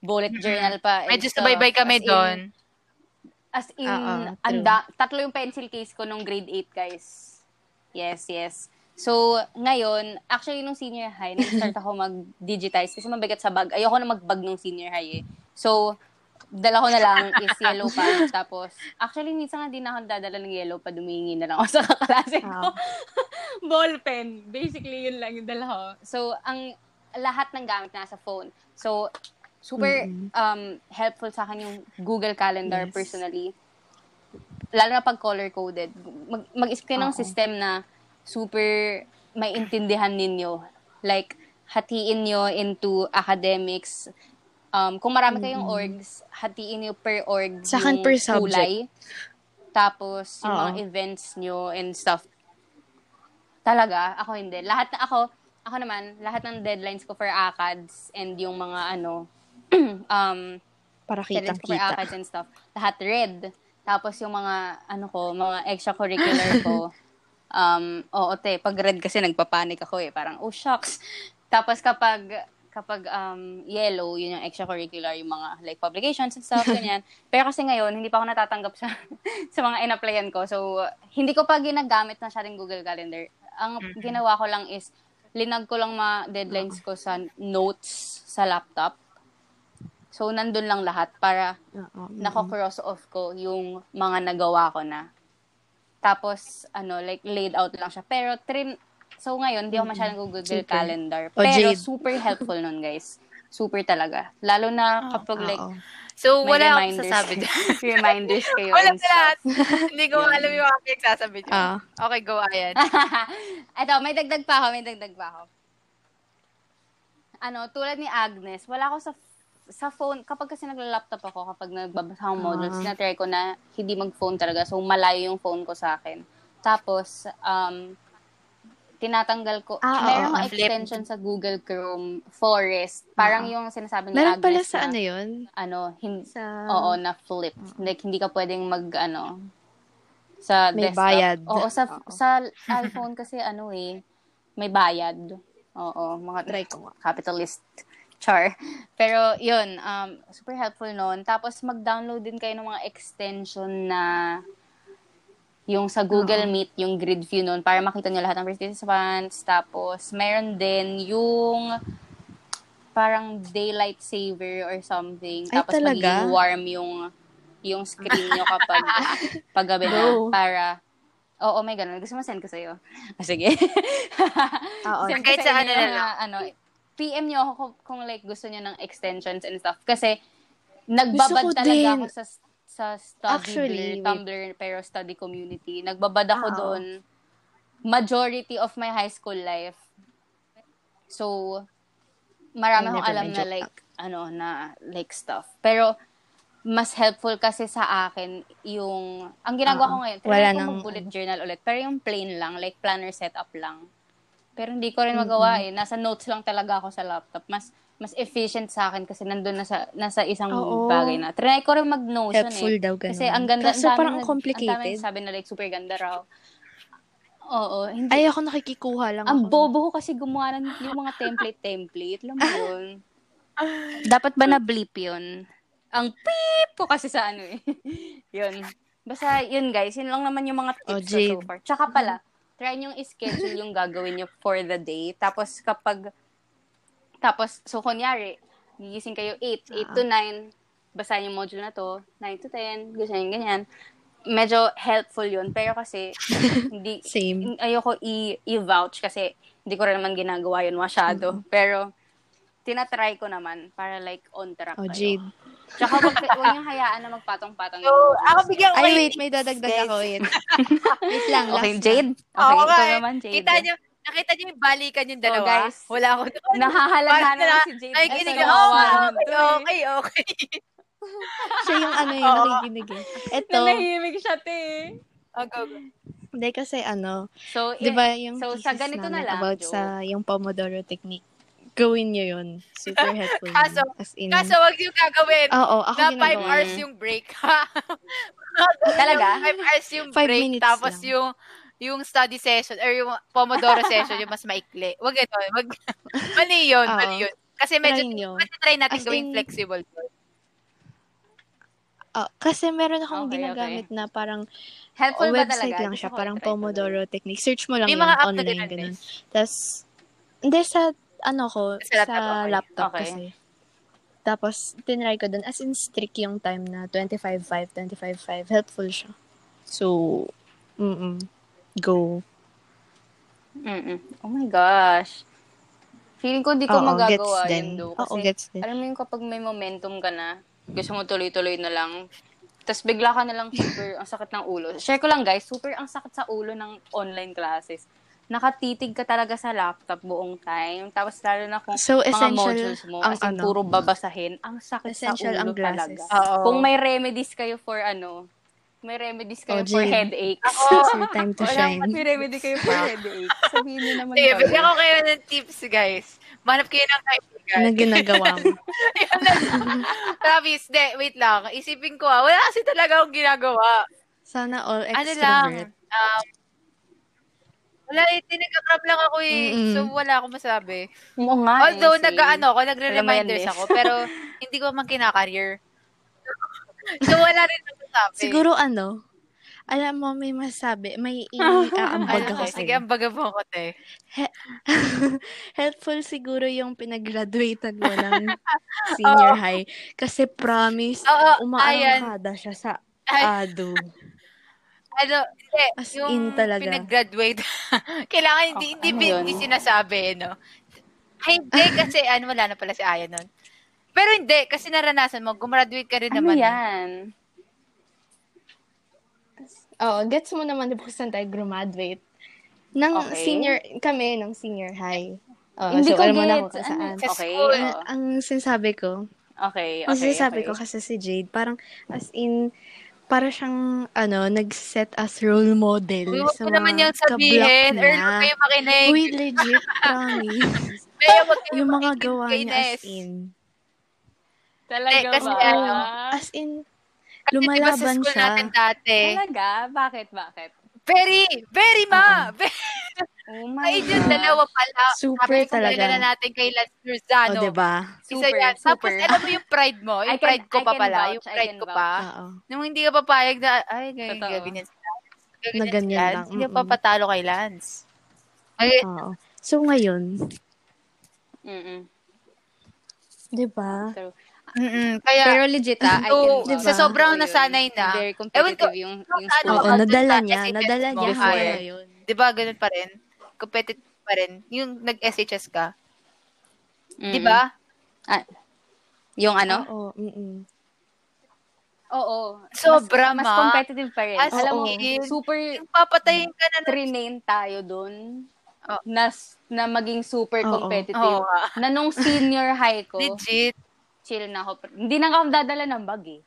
[0.00, 1.04] bullet journal pa.
[1.04, 2.38] and Medyo sabay-bay kami As in- doon.
[3.54, 4.34] As in, true.
[4.42, 7.38] anda, tatlo yung pencil case ko nung grade 8, guys.
[7.94, 8.54] Yes, yes.
[8.98, 13.70] So, ngayon, actually, nung senior high, nag-start ako mag-digitize kasi mabigat sa bag.
[13.70, 15.24] Ayoko na mag-bag nung senior high eh.
[15.54, 15.98] So,
[16.50, 18.26] dala ko na lang is yellow pad.
[18.42, 20.94] Tapos, actually, minsan nga di na ako dadala ng yellow pad.
[20.94, 22.70] Dumingi na lang ako sa kaklase ko.
[23.70, 24.46] Ball pen.
[24.46, 25.82] Basically, yun lang yung dala ko.
[26.06, 26.78] So, ang
[27.18, 28.54] lahat ng gamit nasa phone.
[28.78, 29.10] So,
[29.64, 30.28] super Mm-mm.
[30.30, 30.62] um,
[30.92, 32.92] helpful sa akin yung Google Calendar Yes.
[32.92, 33.56] personally.
[34.68, 35.88] Lalo na pag color-coded.
[36.28, 37.80] Mag- mag-isip kayo ng system na
[38.20, 39.00] super
[39.32, 40.60] may intindihan ninyo.
[41.00, 44.12] Like, hatiin nyo into academics.
[44.68, 48.52] Um, kung marami kayong orgs, hatiin nyo per org Sa yung per subject.
[48.52, 48.72] kulay.
[49.70, 50.60] Tapos, yung Oo.
[50.60, 52.26] mga events nyo and stuff.
[53.64, 54.60] Talaga, ako hindi.
[54.60, 55.32] Lahat na ako,
[55.64, 59.24] ako naman, lahat ng deadlines ko for ACADS and yung mga ano,
[60.08, 60.40] um,
[61.04, 61.76] Para for kitang-kita.
[61.76, 63.36] ACADS and stuff, lahat red.
[63.84, 66.88] Tapos yung mga, ano ko, mga extracurricular ko,
[67.52, 70.98] um, oo, te, pag red kasi nagpapanik ako eh, parang, oh, shucks.
[71.52, 77.06] Tapos kapag, kapag um, yellow, yun yung extracurricular, yung mga like publications and stuff, ganyan.
[77.30, 78.90] Pero kasi ngayon, hindi pa ako natatanggap sa,
[79.54, 80.42] sa mga in-applyan ko.
[80.50, 80.82] So,
[81.14, 83.30] hindi ko pa ginagamit na siya rin Google Calendar.
[83.62, 84.90] Ang ginawa ko lang is,
[85.34, 88.98] linag ko lang mga deadlines ko sa notes sa laptop.
[90.14, 92.06] So, nandun lang lahat para Oo.
[92.14, 95.10] nako-cross off ko yung mga nagawa ko na.
[95.98, 98.06] Tapos, ano, like, laid out lang siya.
[98.06, 98.78] Pero, trin,
[99.18, 100.70] so ngayon, di ako masyadong Google Super.
[100.70, 101.34] Calendar.
[101.34, 103.18] Pero, super helpful nun, guys.
[103.50, 104.30] Super talaga.
[104.38, 105.74] Lalo na kapag, like, Oo.
[106.14, 107.58] So, may wala akong sasabi dyan.
[107.98, 109.38] reminders kayo Wala sa lahat.
[109.90, 111.58] Hindi ko alam yung aking sasabi dyan.
[111.58, 111.82] Ah.
[112.06, 112.78] Okay, go, Ayan.
[113.74, 115.42] Ito, may dagdag pa ako, may dagdag pa ako.
[117.42, 119.12] Ano, tulad ni Agnes, wala ako sa
[119.66, 122.92] sa phone, kapag kasi nagla-laptop ako, kapag nagbabasa akong modules, Ah.
[122.92, 124.62] na-try ko na hindi mag-phone talaga.
[124.62, 126.20] So, malayo yung phone ko sa akin.
[126.60, 127.96] Tapos, um,
[128.96, 133.08] tinatanggal ko, Ah, meron oo, mga extension sa Google Chrome, Forest.
[133.12, 135.28] Parang yung sinasabi ni Meron Agnes pala sa na, ano yun?
[135.54, 136.42] ano, hin- Sa...
[136.70, 137.52] Oo, na flip.
[137.76, 139.40] Like, hindi ka pwedeng mag, ano,
[140.38, 141.00] sa May desktop.
[141.02, 141.38] bayad.
[141.44, 142.08] Oo, sa, Oo.
[142.08, 142.28] sa
[142.70, 144.00] iPhone kasi, ano eh,
[144.54, 145.16] may bayad.
[145.74, 146.92] Oo, mga Try ko nga.
[147.02, 147.64] capitalist
[148.20, 148.54] char.
[149.00, 151.22] Pero, yun, um, super helpful noon.
[151.26, 154.02] Tapos, mag-download din kayo ng mga extension na
[155.64, 159.40] yung sa Google Meet, yung grid view noon, para makita nyo lahat ng participants.
[159.42, 161.80] Tapos, meron din yung
[162.94, 165.48] parang daylight saver or something.
[165.50, 165.98] Ay, Tapos, talaga?
[165.98, 166.92] magiging warm yung
[167.64, 168.84] yung screen nyo kapag
[169.56, 170.28] paggabi na Go.
[170.28, 170.84] para
[171.42, 171.98] Oo, may ganun.
[171.98, 172.78] Gusto mo send ko sa'yo?
[173.18, 173.50] Ah, sige.
[174.88, 175.04] Oo.
[175.10, 176.36] send ko Kahit sa ano na mga, ano,
[176.94, 179.78] PM nyo ako kung, kung like gusto nyo ng extensions and stuff.
[179.82, 180.18] Kasi,
[180.86, 181.88] nagbabad ko talaga din.
[181.96, 182.24] ako sa
[182.64, 184.04] sa study Actually, Blur.
[184.04, 185.78] Tumblr, pero study community.
[185.80, 186.58] Nagbabad ako Ah, oo.
[186.58, 186.84] doon
[187.84, 189.76] majority of my high school life.
[191.06, 191.60] So,
[192.50, 194.48] marami akong alam na like, ano, na
[194.82, 195.46] like stuff.
[195.60, 195.94] Pero,
[196.64, 200.02] mas helpful kasi sa akin yung, ang ginagawa ko Oo.
[200.02, 201.60] ngayon, Wala ko nang- mag-bullet journal ulit.
[201.60, 203.84] Pero yung plain lang, like planner setup lang.
[204.54, 205.70] Pero hindi ko rin magawa eh.
[205.70, 207.42] Nasa notes lang talaga ako sa laptop.
[207.46, 210.86] Mas mas efficient sa akin kasi nandun na sa, nasa isang Oo.
[210.86, 211.30] bagay na.
[211.30, 212.80] Try ko rin mag-notion Helpful eh.
[212.80, 213.12] daw ganun.
[213.12, 214.66] Kasi ang ganda, Kaso ang parang nag- complicated.
[214.68, 216.18] Ang dami sabi na like super ganda raw.
[217.44, 218.08] Oo, hindi.
[218.08, 219.48] Ay, ako nakikikuha lang ang ako.
[219.48, 222.24] bobo ko kasi gumawa ng yung mga template-template.
[222.24, 222.84] Alam mo yun?
[224.10, 225.24] Dapat ba na-bleep yun?
[225.92, 227.62] Ang beep ko kasi sa ano eh.
[228.34, 228.58] yun.
[229.04, 231.36] Basta yun guys, yun lang naman yung mga tips Oh, ko Jade.
[231.36, 231.58] so far.
[231.60, 232.18] Tsaka pala,
[232.54, 235.14] try nyo i-schedule yung gagawin nyo for the day.
[235.14, 236.10] Tapos kapag,
[237.18, 238.36] tapos, so kunyari,
[238.76, 240.50] gigising kayo 8, 8 to 9,
[240.92, 243.60] basahin yung module na to, 9 to 10, ganyan, ganyan.
[244.24, 245.50] Medyo helpful yun.
[245.50, 246.14] Pero kasi,
[246.74, 247.56] hindi, Same.
[247.58, 249.34] ayoko i- i-vouch kasi
[249.64, 251.42] hindi ko rin naman ginagawa yun masyado.
[251.48, 251.90] Pero,
[252.64, 254.88] tinatry ko naman para like on track Oh.
[254.88, 255.20] Jade.
[255.74, 257.92] Tsaka wag, wag niyong hayaan na magpatong-patong So,
[258.24, 259.94] ako bigyan ko Ay, wait, may dadagdag ako.
[260.00, 260.22] Wait.
[261.10, 261.72] wait lang, Okay.
[261.76, 262.10] Jade?
[262.14, 262.94] Okay, nga ikaw eh.
[262.94, 263.34] naman, Jade.
[263.36, 265.46] Kita nyo, nakita nyo yung balikan yung dalawa?
[265.66, 265.76] guys.
[265.86, 266.54] Wala ako doon.
[266.56, 267.94] Nahahalata Parang na na- si Jade.
[267.94, 268.54] Nakikinig Kasi ako.
[268.54, 269.44] Oh, naman okay, eh.
[269.52, 270.26] okay, okay.
[271.64, 272.44] Siya yung ano yun, Oo.
[272.48, 273.02] nakikinig eh.
[273.34, 274.58] Ito, Nanahimik siya, te.
[275.34, 275.76] Oh, go, go.
[276.30, 279.68] hindi kasi ano, So, di eh, ba yung so, sa ganito na lang, about Jo.
[279.68, 281.26] sa yung Pomodoro technique,
[281.74, 282.48] gawin nyo yun.
[282.72, 283.46] Super helpful.
[283.46, 283.54] yun.
[283.54, 285.48] Kaso- As in, Kaso, wag yung gagawin.
[285.50, 286.46] oo, ako na 5 ginagawa.
[286.46, 287.26] hours yung break.
[289.00, 289.26] Talaga?
[289.42, 290.42] 5 hours yung Five break.
[290.42, 291.10] minutes Tapos lang.
[291.10, 291.28] yung
[291.82, 294.94] yung study session or yung Pomodoro session yung mas maikli.
[294.96, 295.34] Wag ito.
[295.52, 295.66] Wag,
[296.34, 296.86] mali yun.
[296.86, 296.96] Oo.
[296.96, 297.34] Mali yun.
[297.54, 298.30] Kasi medyo, Try nyo.
[298.34, 299.82] kasi try natin As gawing in- flexible.
[302.10, 304.46] Ah, kasi meron akong Okay, ginagamit na parang
[304.94, 305.82] Helpful ba website talaga?
[305.82, 306.36] lang siya, parang.
[306.38, 307.42] Pomodoro technique.
[307.42, 308.94] Search mo lang May yun, mga app na online, ganun, ganun.
[309.28, 309.82] Tapos,
[310.38, 310.94] hindi sa,
[311.24, 312.50] ano ko, Sa sa laptop, okay.
[312.52, 313.00] laptop, Okay.
[313.02, 313.24] kasi.
[314.24, 314.54] Tapos,
[314.88, 315.44] tinry ko dun.
[315.44, 318.48] As in, strict yung time na 25.5, 25.5.
[318.48, 319.12] Helpful siya.
[319.64, 320.28] So,
[320.76, 321.20] mm
[321.82, 322.22] Go.
[323.58, 323.98] Mm-mm.
[324.22, 325.26] Oh my gosh.
[326.22, 327.86] Feeling ko hindi ko Oo, magagawa yun, do.
[327.92, 328.62] Oo, Kasi, gets din.
[328.62, 330.38] alam mo yung kapag may momentum ka na,
[330.70, 332.06] gusto mo tuloy-tuloy na lang,
[332.64, 334.68] tapos bigla ka na lang super, ang sakit ng ulo.
[334.80, 337.84] Share ko lang guys, super ang sakit sa ulo ng online classes.
[338.24, 340.88] Nakatitig ka talaga sa laptop buong time.
[340.90, 343.42] Tapos lalo na kung So, mga essential modules mo, ang as in, ano?
[343.44, 346.00] puro babasahin, ang sakit Essential sa ang ulo glasses.
[346.00, 346.04] talaga.
[346.32, 346.42] Oo.
[346.42, 348.24] Kung may remedies kayo for ano,
[348.80, 349.92] may remedies kayo Oh, for Jade.
[349.92, 350.44] headaches.
[350.44, 351.80] It's your time to Wala, shine.
[351.84, 353.32] may remedy kayo for headaches.
[353.48, 356.06] Sabihin niyo naman Sige, bigyan ko kayo ng tips, guys.
[356.44, 357.60] Manap kayo ng kaibigan.
[357.60, 358.52] Na ginagawa mo.
[360.20, 361.48] Travis, de, wait lang.
[361.50, 362.24] Isipin ko ah.
[362.24, 363.84] Wala kasi talaga akong ginagawa.
[364.20, 365.50] Sana all Ano lang.
[365.52, 365.72] extrovert.
[365.94, 366.24] Um,
[367.94, 369.42] wala eh, tinagagrab lang ako eh.
[369.54, 369.70] Mm-mm.
[369.70, 370.90] So, wala akong masabi.
[371.14, 371.54] Oo nga.
[371.70, 373.92] Although, eh, nag-ano ako, nagre-reminders ako, pero
[374.42, 375.62] hindi ko man kinakareer.
[377.06, 378.18] so, wala rin ako masabi.
[378.18, 379.06] Siguro ano,
[379.70, 382.82] alam mo, may masabi, may i-aambag ako sige, sa'yo.
[382.82, 383.78] ang bagabong ko, te.
[385.54, 388.34] Helpful siguro yung pinag-graduatean mo ng
[388.98, 389.64] senior high.
[389.94, 392.02] Kasi promise, Oo, ayan.
[392.02, 392.70] umaarangkada siya sa
[393.06, 393.72] ado.
[395.02, 396.62] Ano, hindi, As yung in talaga.
[396.62, 397.40] pinag-graduate.
[398.12, 399.42] Kailangan hindi, Okay, hindi, ano hindi, yun?
[399.42, 400.32] sinasabi, no?
[401.26, 403.26] Ay, hindi, kasi ano, wala na pala si Aya nun.
[403.94, 406.38] Pero hindi, kasi naranasan mo, gumraduate ka rin Ano naman.
[406.38, 406.42] eh.
[406.42, 406.88] yan?
[409.82, 412.02] Oo, gets mo naman, di ba saan tayo graduate?
[412.74, 413.22] Nang Okay.
[413.22, 415.14] senior, kami, ng senior high.
[415.58, 416.62] Oo, Hindi so, ko alam mo na kung Ano?
[416.62, 416.94] saan.
[416.98, 417.30] Sa Okay.
[417.34, 417.54] school.
[417.54, 417.82] oo.
[417.86, 420.46] Ang sinasabi ko, Okay, okay, ang sinasabi okay.
[420.46, 421.58] ko kasi si Jade, parang
[421.90, 422.54] as in,
[423.06, 427.40] para siyang, ano, nag-set as role model Uy, sa mga naman yung sabihin.
[427.44, 427.48] niya.
[427.78, 428.88] Earl, huwag kayo makinig.
[428.90, 430.82] Uy, legit, promise.
[430.96, 431.20] Kayo
[431.54, 433.10] yung mga makinig gawa niya as in.
[434.64, 435.42] Talaga Eh, kasi ba?
[435.44, 435.72] ano,
[436.10, 436.50] As in,
[437.24, 438.20] Kasi diba sa lumalaban school siya.
[438.24, 439.48] natin dati, Talaga?
[439.68, 440.06] Bakit?
[440.10, 440.50] Bakit?
[440.84, 442.28] very, very ma.
[443.24, 444.12] Oh my Ay, yung gosh.
[444.12, 444.84] dalawa pala.
[444.94, 445.82] Super Sabi ko, talaga.
[445.88, 447.40] na natin kay Lance O, Luzano.
[447.40, 447.72] diba?
[448.02, 448.54] Isa Super, yan.
[448.54, 449.00] Tapos, super.
[449.00, 449.96] alam mo yung pride mo?
[449.98, 450.96] Yung I can- pride ko I pa pala.
[451.00, 451.90] vouch, yung pride ko pa.
[451.96, 452.24] Oo.
[452.46, 454.28] Nung hindi ka papayag na, ay, ganyan, Totoo.
[454.30, 455.56] gaganyan si Lance.
[455.56, 456.14] Na ganyan Lance.
[456.14, 456.60] lang, Hindi ka mm-mm.
[456.60, 457.68] papatalo kay Lance.
[458.54, 459.08] Ay, Oo.
[459.40, 460.02] So, ngayon,
[461.42, 461.80] Mm-mm.
[463.30, 463.72] diba?
[463.90, 464.12] True.
[464.54, 465.00] Mm-mm.
[465.00, 466.10] Kaya, Pero legit ah, I
[466.46, 467.88] can, sa uh, sobrang nasanay na.
[467.90, 469.50] Very competitive yung, yung ano, school.
[469.50, 470.40] Oo, Baka nadala sa niya.
[470.52, 471.24] Nadala niya before.
[471.26, 471.86] hanggang ngayon.
[472.04, 472.88] di ba, ganun pa rin?
[473.40, 474.32] Competitive pa rin.
[474.50, 475.74] Yung nag-SHS ka.
[477.00, 477.24] Di Mm.
[477.24, 477.50] ba?
[478.06, 478.22] Ah,
[479.16, 479.66] yung ano?
[479.70, 480.46] Oo, mm
[481.92, 482.40] Oo.
[482.56, 483.36] Sobra, mas, mas ma.
[483.36, 484.18] competitive pa rin.
[484.20, 484.64] As Alam mo,
[485.04, 487.94] super Yung papatayin ka na trinain tayo dun
[488.64, 488.80] Oh.
[488.88, 489.12] na,
[489.52, 491.20] na maging super competitive.
[491.20, 491.40] Oo nga.
[491.60, 493.54] Na nung senior high ko, legit.
[494.06, 494.68] chill na ako.
[494.72, 496.22] Hindi na ako dadala ng bag eh.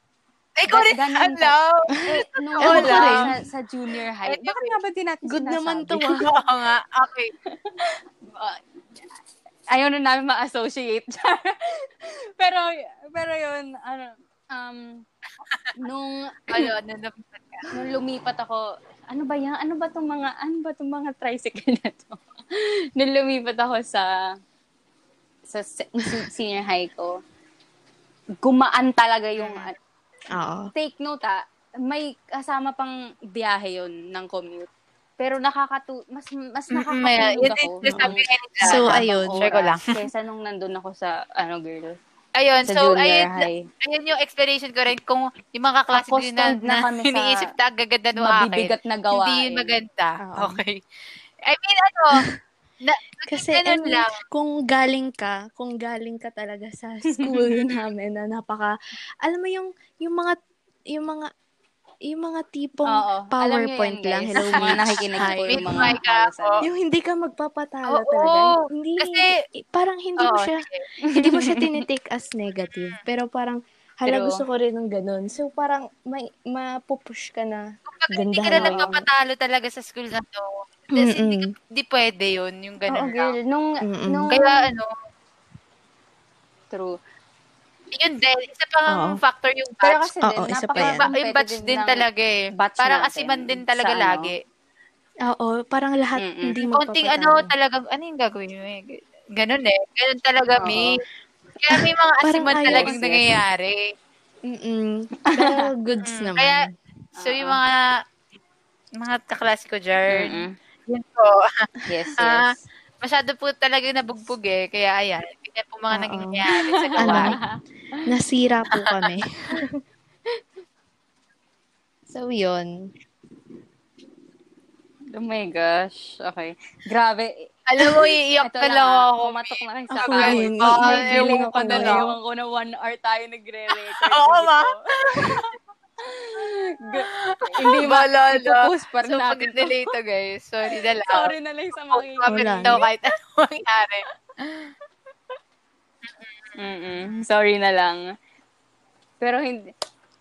[0.57, 1.73] Ikaw rin, alaw.
[1.91, 3.19] Eh, nung Ewan ako ko rin.
[3.21, 6.23] sa, sa junior high, Eh, bakit nga ba di natin Good naman to, sinasabi?
[6.27, 6.41] ah.
[6.41, 6.77] Oo nga.
[7.05, 7.27] Okay.
[9.67, 11.05] Ayaw na namin ma-associate.
[12.39, 12.59] pero,
[13.11, 14.05] pero yun, ano,
[14.47, 14.77] um,
[15.75, 17.09] nung, Ano, ano, ano.
[17.75, 19.59] nung lumipat ako, ano ba yan?
[19.59, 22.15] Ano ba tong mga, ano ba tong mga tricycle na to?
[22.95, 24.33] nung lumipat ako sa,
[25.43, 27.19] sa se- se- senior high ko,
[28.39, 29.51] gumaan talaga yung,
[30.31, 30.71] Oo.
[30.75, 31.43] take note ah,
[31.77, 34.71] may kasama pang biyahe yun ng commute.
[35.17, 37.71] Pero nakakatu mas mas nakakatulog yun ako.
[37.81, 38.35] nga nila.
[38.69, 39.27] So, habang ayun.
[39.33, 39.79] Share ko lang.
[39.81, 41.97] Kesa nung nandun ako sa, ano, girl,
[42.37, 43.65] Ayun, sa so, ayun, high.
[43.65, 47.57] ayun yung explanation ko rin kung yung mga kaklase ko yun na, na na, iniisip
[47.57, 48.45] na gaganda no akin.
[48.45, 49.25] Mabibigat na gawain.
[49.25, 50.09] Hindi yun maganda.
[50.21, 50.53] Oo.
[50.53, 50.85] Okay.
[51.41, 52.03] I mean, ano,
[52.79, 52.93] na,
[53.25, 54.11] Kasi ganun ano, lang.
[54.29, 58.77] kung galing ka, kung galing ka talaga sa school namin na napaka,
[59.17, 60.33] alam mo yung, yung mga,
[60.85, 61.27] yung mga,
[61.97, 63.15] yung mga tipong Oo.
[63.25, 64.23] PowerPoint yan, lang.
[64.29, 66.61] Hello, Mga nakikinig po yung mga ano.
[66.61, 68.39] Yung hindi ka magpapatalo Oo, talaga.
[68.69, 70.77] Hindi, kasi- parang hindi mo Oo, siya, sige.
[71.17, 72.93] hindi mo siya tinitake as negative.
[73.01, 73.65] Pero parang,
[73.97, 75.25] hala, Pero- gusto ko rin ng ganun.
[75.25, 77.81] So, parang, may, mapupush ka na.
[77.81, 78.69] Kapag hindi ka na.
[78.69, 80.45] nagpapatalo talaga sa school na to,
[80.95, 81.41] kasi hindi, Mm-mm.
[81.41, 83.33] ka- hindi pwede yun, yung Oo, ganun lang.
[83.33, 83.43] girl.
[83.43, 84.09] Nung, Mm-mm.
[84.11, 84.83] nung, Kaya ano,
[86.69, 86.99] true.
[87.87, 89.15] yun din, isa pang Oo.
[89.15, 90.03] factor yung Pero batch.
[90.03, 90.97] kasi Oo, din, isa pa yan.
[90.99, 92.43] ba- yung batch din ng talaga eh.
[92.51, 94.03] batch Parang natin asiman din talaga sa ano.
[94.03, 94.37] lagi.
[95.17, 96.41] Oo, parang lahat Mm-mm.
[96.43, 96.77] hindi magpapatalo.
[96.93, 98.81] Konting ano talagang, ano yung gagawin mo eh?
[99.31, 99.79] Ganun eh.
[99.97, 100.67] Ganun talaga, Oo.
[100.67, 100.99] Mi.
[101.57, 103.75] Kaya may mga Parang asiman ayaw talagang nangyayari.
[104.43, 104.89] Mm-mm.
[105.25, 106.37] Pero goods Mm, naman.
[106.37, 106.57] Kaya,
[107.15, 107.73] so yung mga
[108.93, 110.47] mga kaklase ko dyan, Mm-mm.
[110.87, 111.27] Yun po,
[111.85, 112.17] Yes, yes.
[112.17, 112.53] Ah,
[112.97, 114.67] masyado po talaga nabugbog eh.
[114.67, 117.37] Kaya ayan, ganyan po mga naging nangyayari sa gawain.
[118.03, 119.17] Nasira po kami.
[122.03, 122.89] so, yun.
[125.09, 126.17] oh my gosh.
[126.17, 126.55] Okay.
[126.83, 127.31] Grabe.
[127.67, 129.21] Alam mo, iiyak na lang nga, ako.
[129.27, 130.33] Pumatok na kayo sa Ako akin.
[130.33, 130.53] rin.
[130.57, 131.91] Oo, May ewan feeling ko ako na na.
[131.97, 134.11] ewan ko na one hour tayo nagre-record.
[134.13, 134.59] Oo, ma.
[137.57, 138.05] Hindi ba?
[138.05, 138.37] Balala.
[138.37, 139.41] Ipopost pa rin So, natin to.
[139.49, 140.41] pag-delay to, guys.
[140.43, 141.09] Sorry na lang.
[141.09, 142.19] Sorry na lang sa makikinig.
[142.19, 142.55] Kapit Wala.
[142.61, 143.99] daw kahit ano mangyari.
[146.57, 147.21] Mm-mm.
[147.21, 147.97] Sorry na lang.
[149.17, 149.73] Pero hindi,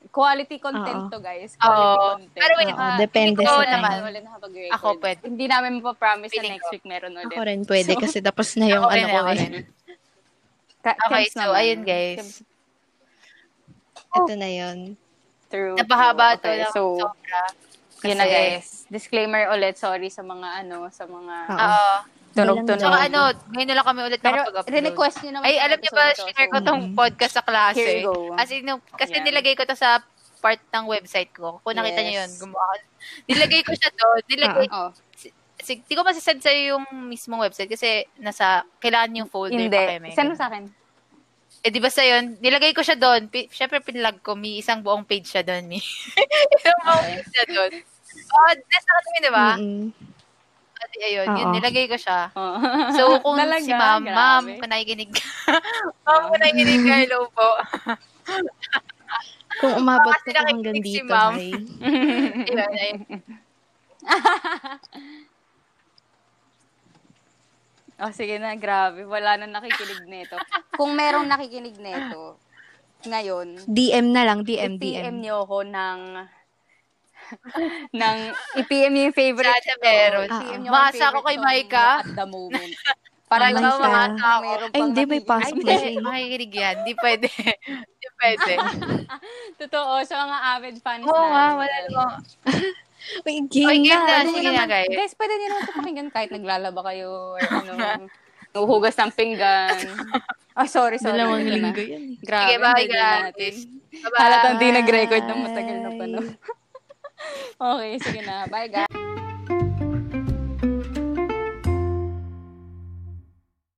[0.06, 1.10] quality content Oo.
[1.10, 1.52] to, guys.
[1.54, 2.08] Quality Oo.
[2.14, 2.32] content.
[2.34, 4.74] Pero wait, Ah, depende sa naman ulit nakapag-record.
[4.74, 5.20] Ako pwede.
[5.22, 6.72] Hindi namin mapapromise na next ko.
[6.72, 7.28] week meron ulit.
[7.30, 9.36] Ako rin pwede So, kasi tapos na yung ano ko eh.
[9.38, 9.52] rin.
[10.78, 11.56] Ka- Okay, so naman.
[11.56, 12.40] ayun, guys.
[14.14, 14.78] Ito na yun.
[15.46, 15.74] True.
[15.74, 16.44] Napahaba to.
[16.44, 17.42] Okay, lang So, sobra.
[18.02, 18.66] yun na Kasi- guys.
[18.88, 19.74] Disclaimer ulit.
[19.74, 21.94] Sorry sa mga ano, sa mga Oo.
[22.36, 22.76] Tunog-tunog.
[22.76, 24.84] Tsaka ano, ngayon na lang kami ulit Pero nakapag-upload.
[24.84, 25.46] request nyo naman.
[25.48, 27.80] Ay, alam niyo ba, to, share ko tong podcast sa klase.
[27.80, 28.36] Here you go.
[28.36, 29.24] As in, no, kasi Yeah.
[29.24, 30.04] nilagay ko to sa
[30.36, 31.64] part ng website ko.
[31.64, 32.36] Kung nakita niyo yun, Yes.
[32.38, 32.76] gumawa.
[33.24, 34.20] Nilagay ko siya doon.
[34.28, 34.92] Nilagay, Oh,
[35.56, 39.72] si, di ko masasend sa'yo yung mismong website kasi nasa, kailangan yung folder hindi.
[39.72, 40.12] pa kami.
[40.12, 40.68] Send mo sa akin.
[41.66, 43.26] Eh, di ba sa yun, nilagay ko siya doon.
[43.26, 45.82] Pi- Siyempre, pinlag ko, may isang buong page siya doon, mi.
[46.62, 47.72] isang buong page siya doon.
[48.30, 49.48] Oh, nasa kami, di ba?
[49.58, 49.90] Mm-mm.
[50.78, 52.30] Adi, ayun, yun, nilagay ko siya.
[52.38, 52.54] Oh.
[52.94, 53.66] So, kung Talaga?
[53.66, 54.14] si ma'am, Grabe.
[54.14, 55.26] ma'am, kung nakikinig ka,
[56.06, 57.48] ma'am, kung nakikinig ka, hello po.
[59.56, 61.34] Kung umabot ka hanggang kikinig si dito, ma'am.
[62.46, 63.00] Ayun, ayun.
[67.96, 69.02] Oh, sige na, grabe.
[69.02, 70.36] Wala na nakikinig nito.
[70.70, 72.36] Kung merong nakikinig nito,
[73.02, 74.80] ngayon, DM na lang, DM, i-PM
[75.14, 75.16] DM.
[75.18, 76.00] niyo ako ng
[77.96, 78.16] ng
[78.56, 80.28] i-PM niyo yung favorite Sana meron.
[80.28, 81.88] I-PM niyo Maasa yung ako kay Maika.
[82.00, 82.72] at the moment.
[83.26, 84.42] Para Ay, lang ikaw, maasa ako.
[84.44, 85.90] meron Ay, hindi, may pasok Hindi, siya.
[85.90, 85.96] eh.
[85.98, 86.76] makikinig yan.
[86.86, 87.28] Di pwede.
[87.90, 88.52] Di pwede.
[89.60, 91.58] Totoo, sa mga avid fans Oo nga, natin.
[91.58, 92.14] wala namang.
[93.22, 94.24] Uy, Oy, game game na.
[94.24, 94.32] na.
[94.32, 94.90] Sige na, guys.
[94.90, 97.74] Guys, pwede niyo naman pakinggan kahit naglalaba kayo or ano,
[98.52, 99.76] nuhugas ng pinggan.
[100.56, 101.20] Ah, sorry, sorry.
[101.20, 102.16] Dalawang linggo yan.
[102.16, 102.24] eh.
[102.24, 103.58] Grabe, Sige, bye, guys.
[104.16, 106.34] Halatang di nag-record ng matagal na panahon.
[107.76, 108.44] okay, sige na.
[108.48, 109.25] Bye, guys.